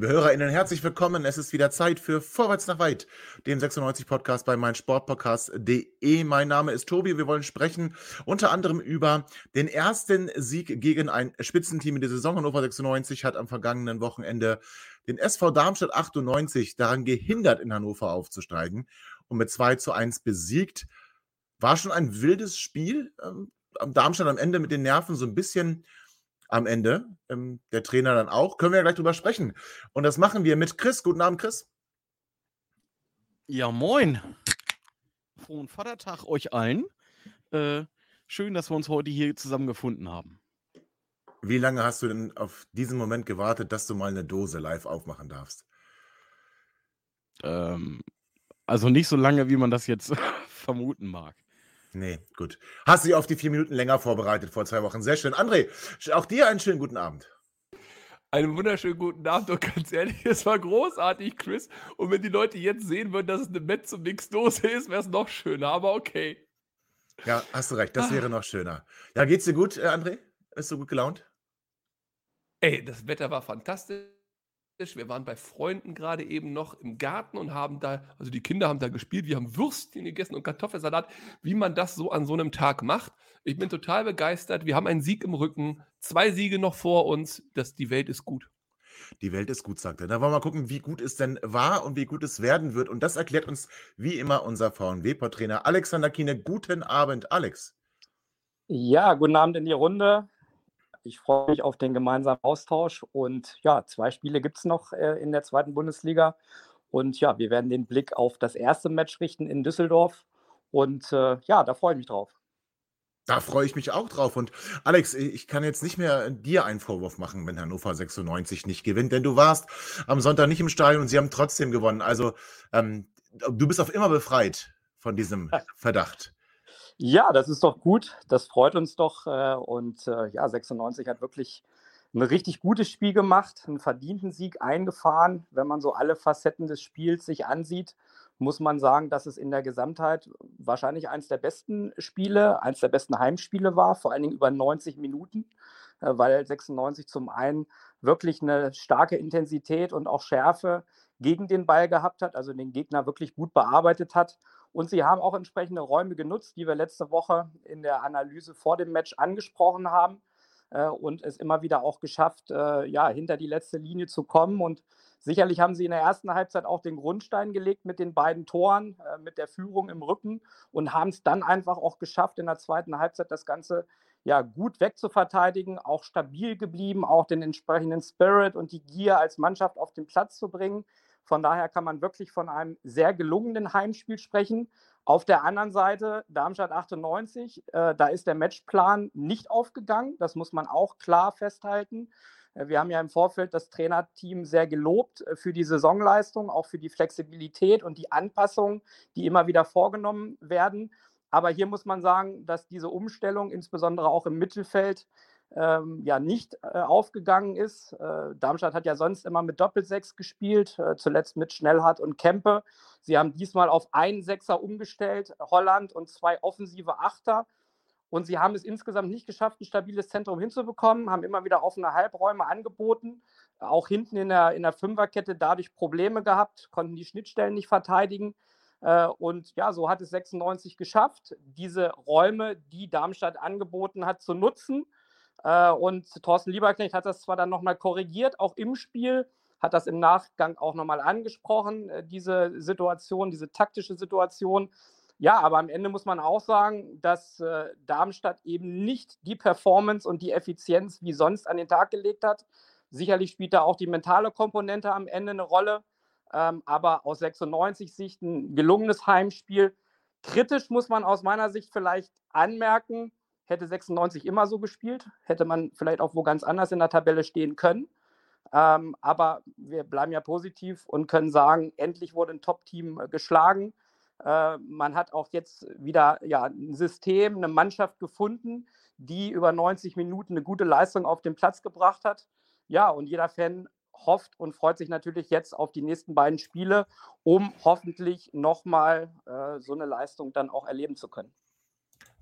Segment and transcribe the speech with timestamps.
[0.00, 1.26] Liebe HörerInnen, herzlich willkommen.
[1.26, 3.06] Es ist wieder Zeit für Vorwärts nach Weit,
[3.46, 6.24] dem 96 Podcast bei meinsportpodcast.de.
[6.24, 7.18] Mein Name ist Tobi.
[7.18, 12.36] Wir wollen sprechen unter anderem über den ersten Sieg gegen ein Spitzenteam in der Saison.
[12.36, 14.60] Hannover 96 hat am vergangenen Wochenende
[15.06, 18.88] den SV Darmstadt 98 daran gehindert, in Hannover aufzusteigen
[19.28, 20.86] und mit 2 zu 1 besiegt.
[21.58, 23.12] War schon ein wildes Spiel.
[23.22, 23.52] Ähm,
[23.86, 25.84] Darmstadt am Ende mit den Nerven so ein bisschen
[26.50, 27.06] am Ende.
[27.28, 28.58] Ähm, der Trainer dann auch.
[28.58, 29.54] Können wir ja gleich drüber sprechen.
[29.92, 31.02] Und das machen wir mit Chris.
[31.02, 31.68] Guten Abend, Chris.
[33.46, 34.20] Ja, moin.
[35.38, 36.84] Frohen Vatertag euch allen.
[37.50, 37.84] Äh,
[38.26, 40.40] schön, dass wir uns heute hier zusammengefunden haben.
[41.42, 44.86] Wie lange hast du denn auf diesen Moment gewartet, dass du mal eine Dose live
[44.86, 45.64] aufmachen darfst?
[47.42, 48.02] Ähm,
[48.66, 50.12] also nicht so lange, wie man das jetzt
[50.48, 51.34] vermuten mag.
[51.92, 52.58] Nee, gut.
[52.86, 55.02] Hast dich auf die vier Minuten länger vorbereitet vor zwei Wochen.
[55.02, 55.34] Sehr schön.
[55.34, 55.68] André,
[56.12, 57.28] auch dir einen schönen guten Abend.
[58.32, 61.68] Einen wunderschönen guten Abend und ganz ehrlich, es war großartig, Chris.
[61.96, 65.00] Und wenn die Leute jetzt sehen würden, dass es eine Metz- und Mix-Dose ist, wäre
[65.00, 66.46] es noch schöner, aber okay.
[67.24, 68.86] Ja, hast du recht, das wäre noch schöner.
[69.16, 70.18] Ja, geht's dir gut, äh, André?
[70.54, 71.28] Bist du gut gelaunt?
[72.60, 74.06] Ey, das Wetter war fantastisch.
[74.80, 78.68] Wir waren bei Freunden gerade eben noch im Garten und haben da, also die Kinder
[78.68, 81.08] haben da gespielt, wir haben Würstchen gegessen und Kartoffelsalat,
[81.42, 83.12] wie man das so an so einem Tag macht.
[83.44, 84.64] Ich bin total begeistert.
[84.64, 87.42] Wir haben einen Sieg im Rücken, zwei Siege noch vor uns.
[87.54, 88.50] Das, die Welt ist gut.
[89.20, 90.06] Die Welt ist gut, sagt er.
[90.06, 92.74] Da wollen wir mal gucken, wie gut es denn war und wie gut es werden
[92.74, 92.88] wird.
[92.88, 96.38] Und das erklärt uns wie immer unser VNW-Trainer Alexander Kiene.
[96.38, 97.76] Guten Abend, Alex.
[98.66, 100.28] Ja, guten Abend in die Runde.
[101.02, 103.04] Ich freue mich auf den gemeinsamen Austausch.
[103.12, 106.36] Und ja, zwei Spiele gibt es noch äh, in der zweiten Bundesliga.
[106.90, 110.24] Und ja, wir werden den Blick auf das erste Match richten in Düsseldorf.
[110.70, 112.34] Und äh, ja, da freue ich mich drauf.
[113.26, 114.36] Da freue ich mich auch drauf.
[114.36, 114.50] Und
[114.82, 119.12] Alex, ich kann jetzt nicht mehr dir einen Vorwurf machen, wenn Hannover 96 nicht gewinnt,
[119.12, 119.68] denn du warst
[120.06, 122.02] am Sonntag nicht im Stadion und sie haben trotzdem gewonnen.
[122.02, 122.34] Also
[122.72, 126.34] ähm, du bist auf immer befreit von diesem Verdacht.
[127.02, 128.18] Ja, das ist doch gut.
[128.28, 129.26] Das freut uns doch.
[129.26, 131.62] Äh, und äh, ja, 96 hat wirklich
[132.12, 135.46] ein richtig gutes Spiel gemacht, einen verdienten Sieg eingefahren.
[135.50, 137.94] Wenn man so alle Facetten des Spiels sich ansieht,
[138.38, 140.28] muss man sagen, dass es in der Gesamtheit
[140.58, 144.98] wahrscheinlich eines der besten Spiele, eines der besten Heimspiele war, vor allen Dingen über 90
[144.98, 145.46] Minuten,
[146.00, 147.66] äh, weil 96 zum einen
[148.02, 150.84] wirklich eine starke Intensität und auch Schärfe
[151.18, 154.38] gegen den Ball gehabt hat, also den Gegner wirklich gut bearbeitet hat
[154.72, 158.76] und sie haben auch entsprechende Räume genutzt, die wir letzte Woche in der Analyse vor
[158.76, 160.22] dem Match angesprochen haben
[160.70, 164.60] äh, und es immer wieder auch geschafft, äh, ja, hinter die letzte Linie zu kommen.
[164.60, 164.82] Und
[165.18, 168.96] sicherlich haben sie in der ersten Halbzeit auch den Grundstein gelegt mit den beiden Toren,
[169.00, 172.58] äh, mit der Führung im Rücken und haben es dann einfach auch geschafft, in der
[172.58, 173.86] zweiten Halbzeit das Ganze
[174.22, 179.78] ja, gut wegzuverteidigen, auch stabil geblieben, auch den entsprechenden Spirit und die Gier als Mannschaft
[179.78, 180.84] auf den Platz zu bringen.
[181.24, 184.70] Von daher kann man wirklich von einem sehr gelungenen Heimspiel sprechen.
[185.04, 190.16] Auf der anderen Seite, Darmstadt 98, äh, da ist der Matchplan nicht aufgegangen.
[190.18, 192.10] Das muss man auch klar festhalten.
[192.54, 196.66] Äh, wir haben ja im Vorfeld das Trainerteam sehr gelobt äh, für die Saisonleistung, auch
[196.66, 198.82] für die Flexibilität und die Anpassungen,
[199.16, 200.92] die immer wieder vorgenommen werden.
[201.30, 205.06] Aber hier muss man sagen, dass diese Umstellung, insbesondere auch im Mittelfeld,
[205.56, 207.92] ähm, ja nicht äh, aufgegangen ist.
[207.94, 212.62] Äh, Darmstadt hat ja sonst immer mit Doppelsechs gespielt, äh, zuletzt mit Schnellhardt und Kempe.
[213.00, 217.46] Sie haben diesmal auf einen Sechser umgestellt, Holland und zwei offensive Achter.
[218.10, 221.94] Und sie haben es insgesamt nicht geschafft, ein stabiles Zentrum hinzubekommen, haben immer wieder offene
[221.94, 223.22] Halbräume angeboten,
[223.60, 228.34] auch hinten in der, in der Fünferkette dadurch Probleme gehabt, konnten die Schnittstellen nicht verteidigen.
[228.80, 234.34] Äh, und ja, so hat es 96 geschafft, diese Räume, die Darmstadt angeboten hat, zu
[234.34, 234.86] nutzen
[235.44, 239.28] äh, und Thorsten Lieberknecht hat das zwar dann nochmal korrigiert, auch im Spiel,
[239.60, 244.70] hat das im Nachgang auch nochmal angesprochen, äh, diese Situation, diese taktische Situation.
[245.18, 250.08] Ja, aber am Ende muss man auch sagen, dass äh, Darmstadt eben nicht die Performance
[250.08, 252.46] und die Effizienz wie sonst an den Tag gelegt hat.
[252.90, 255.84] Sicherlich spielt da auch die mentale Komponente am Ende eine Rolle.
[256.32, 259.76] Ähm, aber aus 96 Sicht ein gelungenes Heimspiel.
[260.22, 263.12] Kritisch muss man aus meiner Sicht vielleicht anmerken,
[263.50, 267.24] hätte 96 immer so gespielt, hätte man vielleicht auch wo ganz anders in der Tabelle
[267.24, 267.88] stehen können.
[268.52, 273.74] Ähm, aber wir bleiben ja positiv und können sagen, endlich wurde ein Top-Team äh, geschlagen.
[274.24, 278.66] Äh, man hat auch jetzt wieder ja, ein System, eine Mannschaft gefunden,
[278.96, 282.26] die über 90 Minuten eine gute Leistung auf den Platz gebracht hat.
[282.66, 283.68] Ja, und jeder Fan
[284.06, 286.86] hofft und freut sich natürlich jetzt auf die nächsten beiden Spiele,
[287.22, 291.32] um hoffentlich nochmal äh, so eine Leistung dann auch erleben zu können.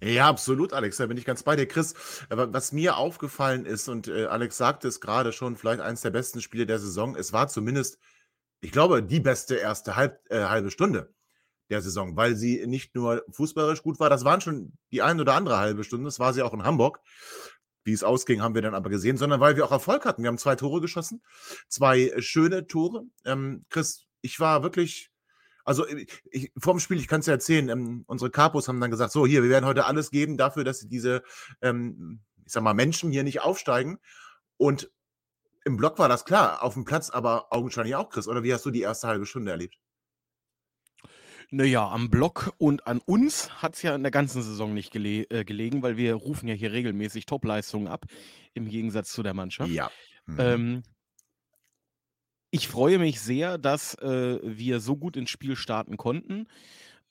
[0.00, 1.66] Ja, absolut, Alex, da bin ich ganz bei dir.
[1.66, 1.94] Chris,
[2.28, 6.40] was mir aufgefallen ist, und äh, Alex sagte es gerade schon, vielleicht eines der besten
[6.40, 7.98] Spiele der Saison, es war zumindest,
[8.60, 11.12] ich glaube, die beste erste halb, äh, halbe Stunde
[11.68, 15.34] der Saison, weil sie nicht nur fußballerisch gut war, das waren schon die ein oder
[15.34, 17.00] andere halbe Stunde, das war sie auch in Hamburg.
[17.84, 20.22] Wie es ausging, haben wir dann aber gesehen, sondern weil wir auch Erfolg hatten.
[20.22, 21.22] Wir haben zwei Tore geschossen,
[21.68, 23.04] zwei schöne Tore.
[23.24, 25.10] Ähm, Chris, ich war wirklich
[25.68, 28.80] also äh, ich, vor dem Spiel, ich kann es ja erzählen, ähm, unsere Capos haben
[28.80, 31.22] dann gesagt, so hier, wir werden heute alles geben dafür, dass diese,
[31.60, 33.98] ähm, ich sag mal, Menschen hier nicht aufsteigen.
[34.56, 34.90] Und
[35.64, 38.28] im Block war das klar, auf dem Platz aber augenscheinlich auch, Chris.
[38.28, 39.76] Oder wie hast du die erste halbe Stunde erlebt?
[41.50, 45.24] Naja, am Block und an uns hat es ja in der ganzen Saison nicht gele
[45.30, 48.06] äh, gelegen, weil wir rufen ja hier regelmäßig Topleistungen ab,
[48.54, 49.70] im Gegensatz zu der Mannschaft.
[49.70, 49.90] Ja.
[50.26, 50.36] Mhm.
[50.38, 50.82] Ähm,
[52.50, 56.46] ich freue mich sehr, dass äh, wir so gut ins Spiel starten konnten.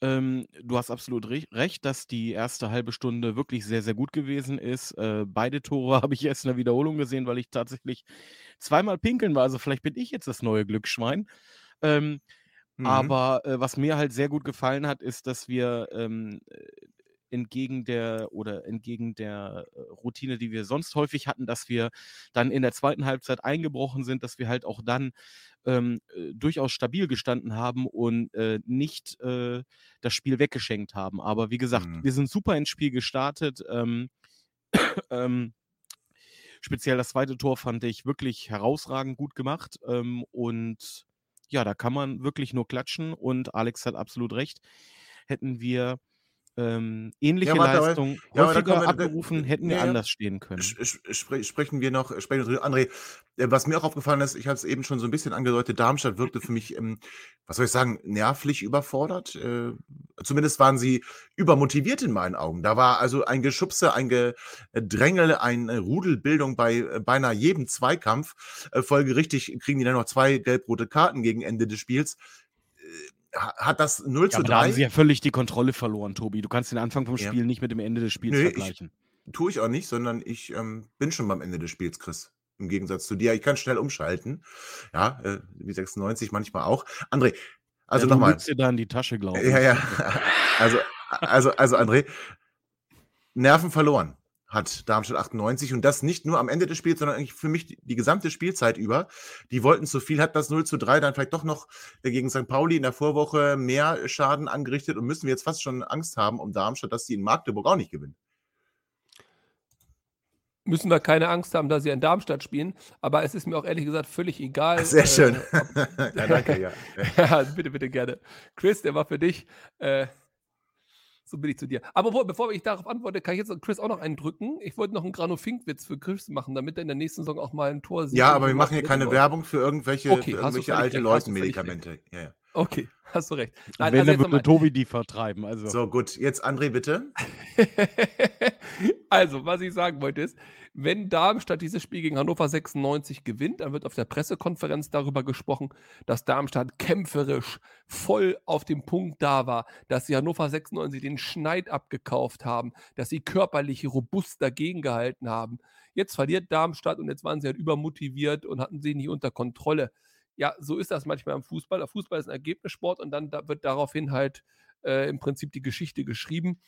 [0.00, 4.12] Ähm, du hast absolut re recht, dass die erste halbe Stunde wirklich sehr, sehr gut
[4.12, 4.92] gewesen ist.
[4.92, 8.04] Äh, beide Tore habe ich erst in der Wiederholung gesehen, weil ich tatsächlich
[8.58, 9.42] zweimal pinkeln war.
[9.42, 11.28] Also vielleicht bin ich jetzt das neue Glücksschwein.
[11.82, 12.20] Ähm,
[12.76, 12.86] mhm.
[12.86, 16.40] Aber äh, was mir halt sehr gut gefallen hat, ist, dass wir ähm,
[17.30, 21.90] entgegen der oder entgegen der äh, Routine, die wir sonst häufig hatten, dass wir
[22.32, 25.12] dann in der zweiten Halbzeit eingebrochen sind, dass wir halt auch dann
[25.64, 29.62] ähm, äh, durchaus stabil gestanden haben und äh, nicht äh,
[30.00, 31.20] das Spiel weggeschenkt haben.
[31.20, 32.04] Aber wie gesagt, mhm.
[32.04, 33.62] wir sind super ins Spiel gestartet.
[33.68, 34.08] Ähm,
[35.10, 35.52] ähm,
[36.60, 39.78] speziell das zweite Tor fand ich wirklich herausragend gut gemacht.
[39.86, 41.06] Ähm, und
[41.48, 43.12] ja, da kann man wirklich nur klatschen.
[43.12, 44.60] Und Alex hat absolut recht.
[45.26, 45.98] Hätten wir
[46.58, 50.60] ähm, ähnliche ja, warte, Leistung ja, häufiger wir, abgerufen, hätten wir ja, anders stehen können.
[50.60, 52.88] Spre sprechen wir noch, sprechen wir André,
[53.36, 55.78] äh, was mir auch aufgefallen ist, ich habe es eben schon so ein bisschen angedeutet,
[55.78, 56.98] Darmstadt wirkte für mich, ähm,
[57.46, 59.36] was soll ich sagen, nervlich überfordert.
[59.36, 59.70] Äh,
[60.24, 61.04] zumindest waren sie
[61.36, 62.64] übermotiviert in meinen Augen.
[62.64, 68.34] Da war also ein Geschubse, ein Gedrängel, eine Rudelbildung bei äh, beinahe jedem Zweikampf.
[68.72, 72.16] Äh, folgerichtig kriegen die dann noch zwei gelb-rote Karten gegen Ende des Spiels
[73.38, 74.48] hat das 0 ja, zu 3.
[74.48, 76.42] Da haben sie ja völlig die Kontrolle verloren, Tobi.
[76.42, 77.44] Du kannst den Anfang vom Spiel ja.
[77.44, 78.90] nicht mit dem Ende des Spiels Nö, vergleichen.
[79.26, 82.32] Ich, tue ich auch nicht, sondern ich ähm, bin schon beim Ende des Spiels, Chris.
[82.58, 83.34] Im Gegensatz zu dir.
[83.34, 84.42] Ich kann schnell umschalten.
[84.92, 86.84] Ja, äh, wie 96 manchmal auch.
[87.10, 87.34] André,
[87.86, 88.36] also ja, nochmal.
[88.36, 89.48] Du dir da in die Tasche, glaube ich.
[89.48, 89.78] Ja, ja.
[90.58, 90.78] Also,
[91.10, 92.04] also, also André,
[93.34, 94.17] Nerven verloren
[94.48, 97.66] hat Darmstadt 98 und das nicht nur am Ende des Spiels, sondern eigentlich für mich
[97.66, 99.08] die, die, gesamte Spielzeit über.
[99.50, 101.68] Die wollten zu viel, hat das 0 zu 3 dann vielleicht doch noch
[102.02, 102.48] gegen St.
[102.48, 106.40] Pauli in der Vorwoche mehr Schaden angerichtet und müssen wir jetzt fast schon Angst haben
[106.40, 108.16] um Darmstadt, dass sie in Magdeburg auch nicht gewinnen.
[110.64, 113.64] Müssen wir keine Angst haben, dass sie in Darmstadt spielen, aber es ist mir auch
[113.64, 114.84] ehrlich gesagt völlig egal.
[114.84, 115.36] Sehr äh, schön.
[116.14, 116.70] ja, danke, ja.
[117.16, 117.42] ja.
[117.42, 118.18] bitte, bitte gerne.
[118.54, 119.46] Chris, der war für dich.
[119.78, 120.08] Äh,
[121.30, 121.80] so bin ich zu dir.
[121.94, 124.58] Aber wo, bevor ich darauf antworte, kann ich jetzt Chris auch noch einen drücken.
[124.60, 127.52] Ich wollte noch einen Grano-Fink-Witz für Chris machen, damit er in der nächsten Saison auch
[127.52, 128.18] mal ein Tor sieht.
[128.18, 132.00] Ja, aber wir machen hier keine Werbung für irgendwelche, okay, für irgendwelche alte Leute-Medikamente.
[132.12, 132.34] Ja, ja.
[132.54, 133.54] Okay, hast du recht.
[133.78, 135.44] Nein, Wenn, also dann würde Tobi die vertreiben.
[135.44, 135.68] Also.
[135.68, 136.16] So, gut.
[136.16, 137.12] Jetzt André, bitte.
[139.10, 140.36] also, was ich sagen wollte ist,
[140.74, 145.70] wenn Darmstadt dieses Spiel gegen Hannover 96 gewinnt, dann wird auf der Pressekonferenz darüber gesprochen,
[146.06, 151.68] dass Darmstadt kämpferisch voll auf dem Punkt da war, dass sie Hannover 96 den Schneid
[151.68, 155.58] abgekauft haben, dass sie körperlich robust dagegen gehalten haben.
[155.94, 159.90] Jetzt verliert Darmstadt und jetzt waren sie halt übermotiviert und hatten sie nicht unter Kontrolle.
[160.38, 161.80] Ja, so ist das manchmal im Fußball.
[161.80, 164.44] Der Fußball ist ein Ergebnissport und dann wird daraufhin halt
[164.84, 166.60] äh, im Prinzip die Geschichte geschrieben.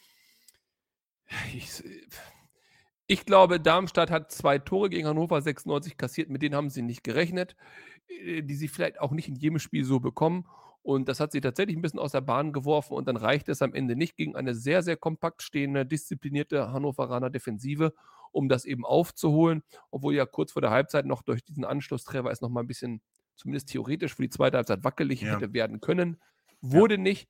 [1.55, 1.85] Ich,
[3.07, 7.05] ich glaube, Darmstadt hat zwei Tore gegen Hannover 96 kassiert, mit denen haben sie nicht
[7.05, 7.55] gerechnet,
[8.09, 10.49] äh, die sie vielleicht auch nicht in jedem Spiel so bekommen.
[10.83, 13.63] Und das hat sie tatsächlich ein bisschen aus der Bahn geworfen und dann reicht es
[13.63, 17.95] am Ende nicht gegen eine sehr, sehr kompakt stehende, disziplinierte Hannoveraner Defensive,
[18.33, 19.63] um das eben aufzuholen.
[19.93, 23.01] Obwohl ja kurz vor der Halbzeit noch durch diesen Anschlusstreffer es nochmal ein bisschen,
[23.41, 25.35] zumindest theoretisch, für die zweite Halbzeit wackelig ja.
[25.35, 26.21] hätte werden können.
[26.61, 27.01] Wurde ja.
[27.01, 27.29] nicht.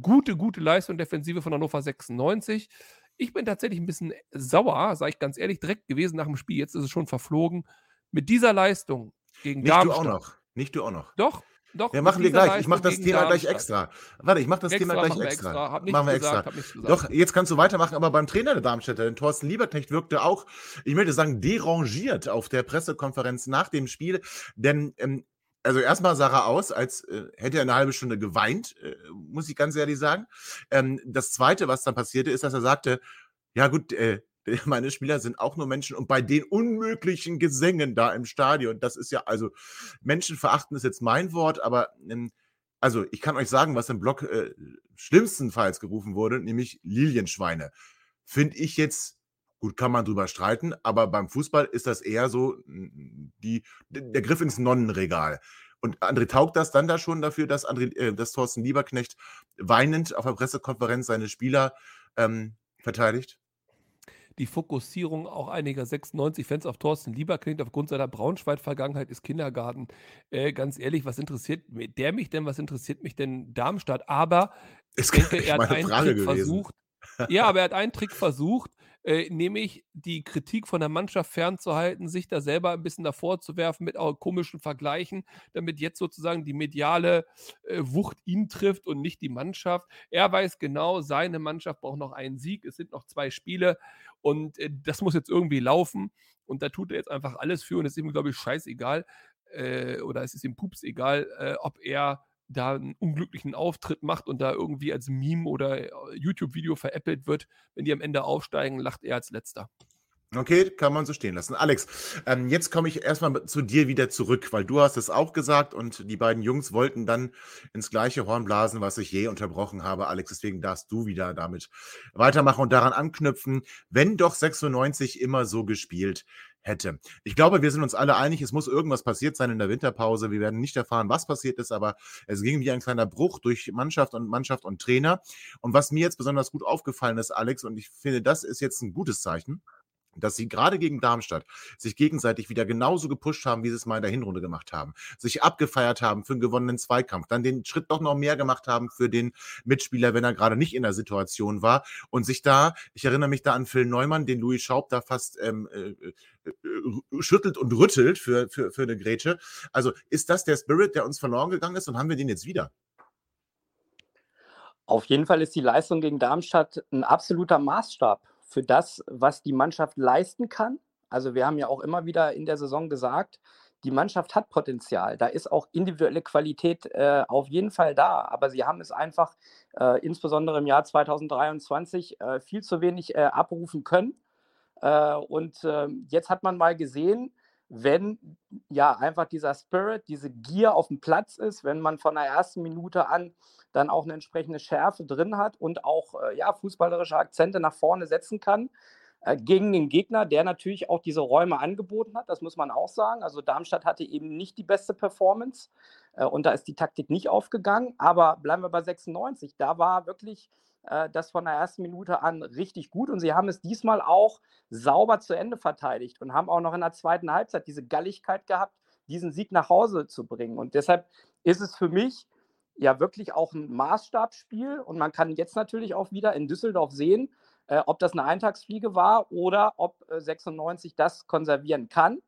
[0.00, 2.70] Gute, gute Leistung Defensive von Hannover 96.
[3.18, 6.56] Ich bin tatsächlich ein bisschen sauer, sage ich ganz ehrlich, direkt gewesen nach dem Spiel.
[6.56, 7.64] Jetzt ist es schon verflogen.
[8.10, 9.96] Mit dieser Leistung gegen Nicht Darmstadt.
[9.96, 10.36] du auch noch.
[10.54, 11.14] Nicht du auch noch.
[11.16, 11.42] Doch.
[11.74, 12.60] Doch, Ja, machen wir gleich.
[12.60, 13.90] Ich mache Leistung das Thema gleich extra.
[14.18, 15.76] Warte, ich mache das Thema Extra, gleich machen wir extra.
[15.76, 15.90] extra.
[15.90, 16.80] Machen wir gesagt, extra.
[16.82, 20.46] Doch, jetzt kannst du weitermachen, aber beim Trainer der Darmstädter, den Thorsten Lieberknecht, wirkte auch,
[20.84, 24.20] ich möchte sagen, derangiert auf der Pressekonferenz nach dem Spiel.
[24.54, 25.24] Denn, ähm,
[25.62, 29.48] also erstmal sah er aus, als äh, hätte er eine halbe Stunde geweint, äh, muss
[29.48, 30.26] ich ganz ehrlich sagen.
[30.70, 33.00] Ähm, das Zweite, was dann passierte, ist, dass er sagte,
[33.54, 34.22] ja gut, äh,
[34.64, 38.96] meine Spieler sind auch nur Menschen und bei den unmöglichen Gesängen da im Stadion, das
[38.96, 39.50] ist ja, also
[40.00, 42.32] Menschenverachten ist jetzt mein Wort, aber ähm,
[42.80, 44.28] also ich kann euch sagen, was im Blog
[44.96, 47.70] schlimmstenfalls gerufen wurde, nämlich Lilienschweine.
[48.24, 49.18] Finde ich jetzt,
[49.62, 54.40] gut, kann man drüber streiten, aber beim Fußball ist das eher so die, der Griff
[54.40, 55.40] ins Nonnenregal.
[55.80, 59.16] Und André taugt das dann da schon dafür, dass, André, äh, dass Thorsten Lieberknecht
[59.58, 61.74] weinend auf der Pressekonferenz seine Spieler
[62.16, 63.38] ähm, verteidigt?
[64.38, 69.88] die Fokussierung auch einiger 96-Fans auf Thorsten Lieberknecht aufgrund seiner Braunschweig-Vergangenheit ist Kindergarten.
[70.30, 72.46] Äh, ganz ehrlich, was interessiert der mich denn?
[72.46, 74.08] Was interessiert mich denn Darmstadt?
[74.08, 74.52] Aber
[74.96, 76.34] Ist denke, er hat einen Frage Trick gewesen.
[76.36, 76.74] versucht.
[77.26, 78.72] Ja, aber er hat einen Trick versucht,
[79.04, 83.56] äh, nämlich die Kritik von der Mannschaft fernzuhalten, sich da selber ein bisschen davor zu
[83.56, 87.26] werfen mit auch komischen Vergleichen, damit jetzt sozusagen die mediale
[87.64, 89.86] äh, Wucht ihn trifft und nicht die Mannschaft.
[90.10, 92.64] Er weiß genau, seine Mannschaft braucht noch einen Sieg.
[92.64, 93.78] Es sind noch zwei Spiele
[94.20, 96.12] und äh, das muss jetzt irgendwie laufen.
[96.46, 99.06] Und da tut er jetzt einfach alles für und es ist ihm, glaube ich, scheißegal
[99.52, 104.26] äh, oder es ist ihm pups egal, äh, ob er da einen unglücklichen Auftritt macht
[104.26, 107.48] und da irgendwie als Meme oder äh, YouTube-Video veräppelt wird.
[107.74, 109.68] Wenn die am Ende aufsteigen, lacht er als letzter.
[110.34, 111.54] Okay, kann man so stehen lassen.
[111.54, 115.34] Alex, ähm, jetzt komme ich erstmal zu dir wieder zurück, weil du hast es auch
[115.34, 117.32] gesagt und die beiden Jungs wollten dann
[117.74, 120.06] ins gleiche Horn blasen, was ich je unterbrochen habe.
[120.06, 121.68] Alex, deswegen darfst du wieder damit
[122.14, 126.24] weitermachen und daran anknüpfen, wenn doch 96 immer so gespielt
[126.62, 126.98] hätte.
[127.24, 130.30] Ich glaube, wir sind uns alle einig, es muss irgendwas passiert sein in der Winterpause.
[130.30, 133.70] Wir werden nicht erfahren, was passiert ist, aber es ging wie ein kleiner Bruch durch
[133.72, 135.22] Mannschaft und Mannschaft und Trainer.
[135.60, 138.82] Und was mir jetzt besonders gut aufgefallen ist, Alex, und ich finde, das ist jetzt
[138.82, 139.62] ein gutes Zeichen,
[140.16, 141.44] dass sie gerade gegen Darmstadt
[141.78, 144.94] sich gegenseitig wieder genauso gepusht haben, wie sie es mal in der Hinrunde gemacht haben.
[145.18, 148.90] Sich abgefeiert haben für einen gewonnenen Zweikampf, dann den Schritt doch noch mehr gemacht haben
[148.90, 149.32] für den
[149.64, 153.42] Mitspieler, wenn er gerade nicht in der Situation war und sich da, ich erinnere mich
[153.42, 155.94] da an Phil Neumann, den Louis Schaub da fast ähm, äh,
[156.44, 156.52] äh,
[157.20, 159.38] schüttelt und rüttelt für, für, für eine Grätsche.
[159.72, 162.46] Also ist das der Spirit, der uns verloren gegangen ist und haben wir den jetzt
[162.46, 162.70] wieder?
[164.86, 168.20] Auf jeden Fall ist die Leistung gegen Darmstadt ein absoluter Maßstab
[168.52, 170.78] für das, was die Mannschaft leisten kann.
[171.08, 173.38] Also wir haben ja auch immer wieder in der Saison gesagt,
[173.84, 175.16] die Mannschaft hat Potenzial.
[175.16, 178.22] Da ist auch individuelle Qualität äh, auf jeden Fall da.
[178.22, 179.36] Aber sie haben es einfach
[179.78, 184.14] äh, insbesondere im Jahr 2023 äh, viel zu wenig äh, abrufen können.
[184.80, 187.32] Äh, und ähm, jetzt hat man mal gesehen,
[187.74, 188.36] wenn
[188.68, 192.60] ja einfach dieser Spirit, diese Gier auf dem Platz ist, wenn man von der ersten
[192.60, 193.34] Minute an
[193.72, 198.06] dann auch eine entsprechende Schärfe drin hat und auch äh, ja, fußballerische Akzente nach vorne
[198.06, 198.68] setzen kann
[199.22, 202.90] äh, gegen den Gegner, der natürlich auch diese Räume angeboten hat, das muss man auch
[202.90, 203.22] sagen.
[203.22, 205.70] Also Darmstadt hatte eben nicht die beste Performance
[206.12, 210.06] äh, und da ist die Taktik nicht aufgegangen, aber bleiben wir bei 96, da war
[210.06, 210.50] wirklich
[211.12, 215.20] das von der ersten Minute an richtig gut und sie haben es diesmal auch sauber
[215.20, 218.74] zu Ende verteidigt und haben auch noch in der zweiten Halbzeit diese Galligkeit gehabt,
[219.06, 220.58] diesen Sieg nach Hause zu bringen.
[220.58, 221.06] Und deshalb
[221.44, 222.26] ist es für mich
[222.76, 227.30] ja wirklich auch ein Maßstabsspiel und man kann jetzt natürlich auch wieder in Düsseldorf sehen,
[227.68, 232.20] äh, ob das eine Eintagsfliege war oder ob äh, 96 das konservieren kann.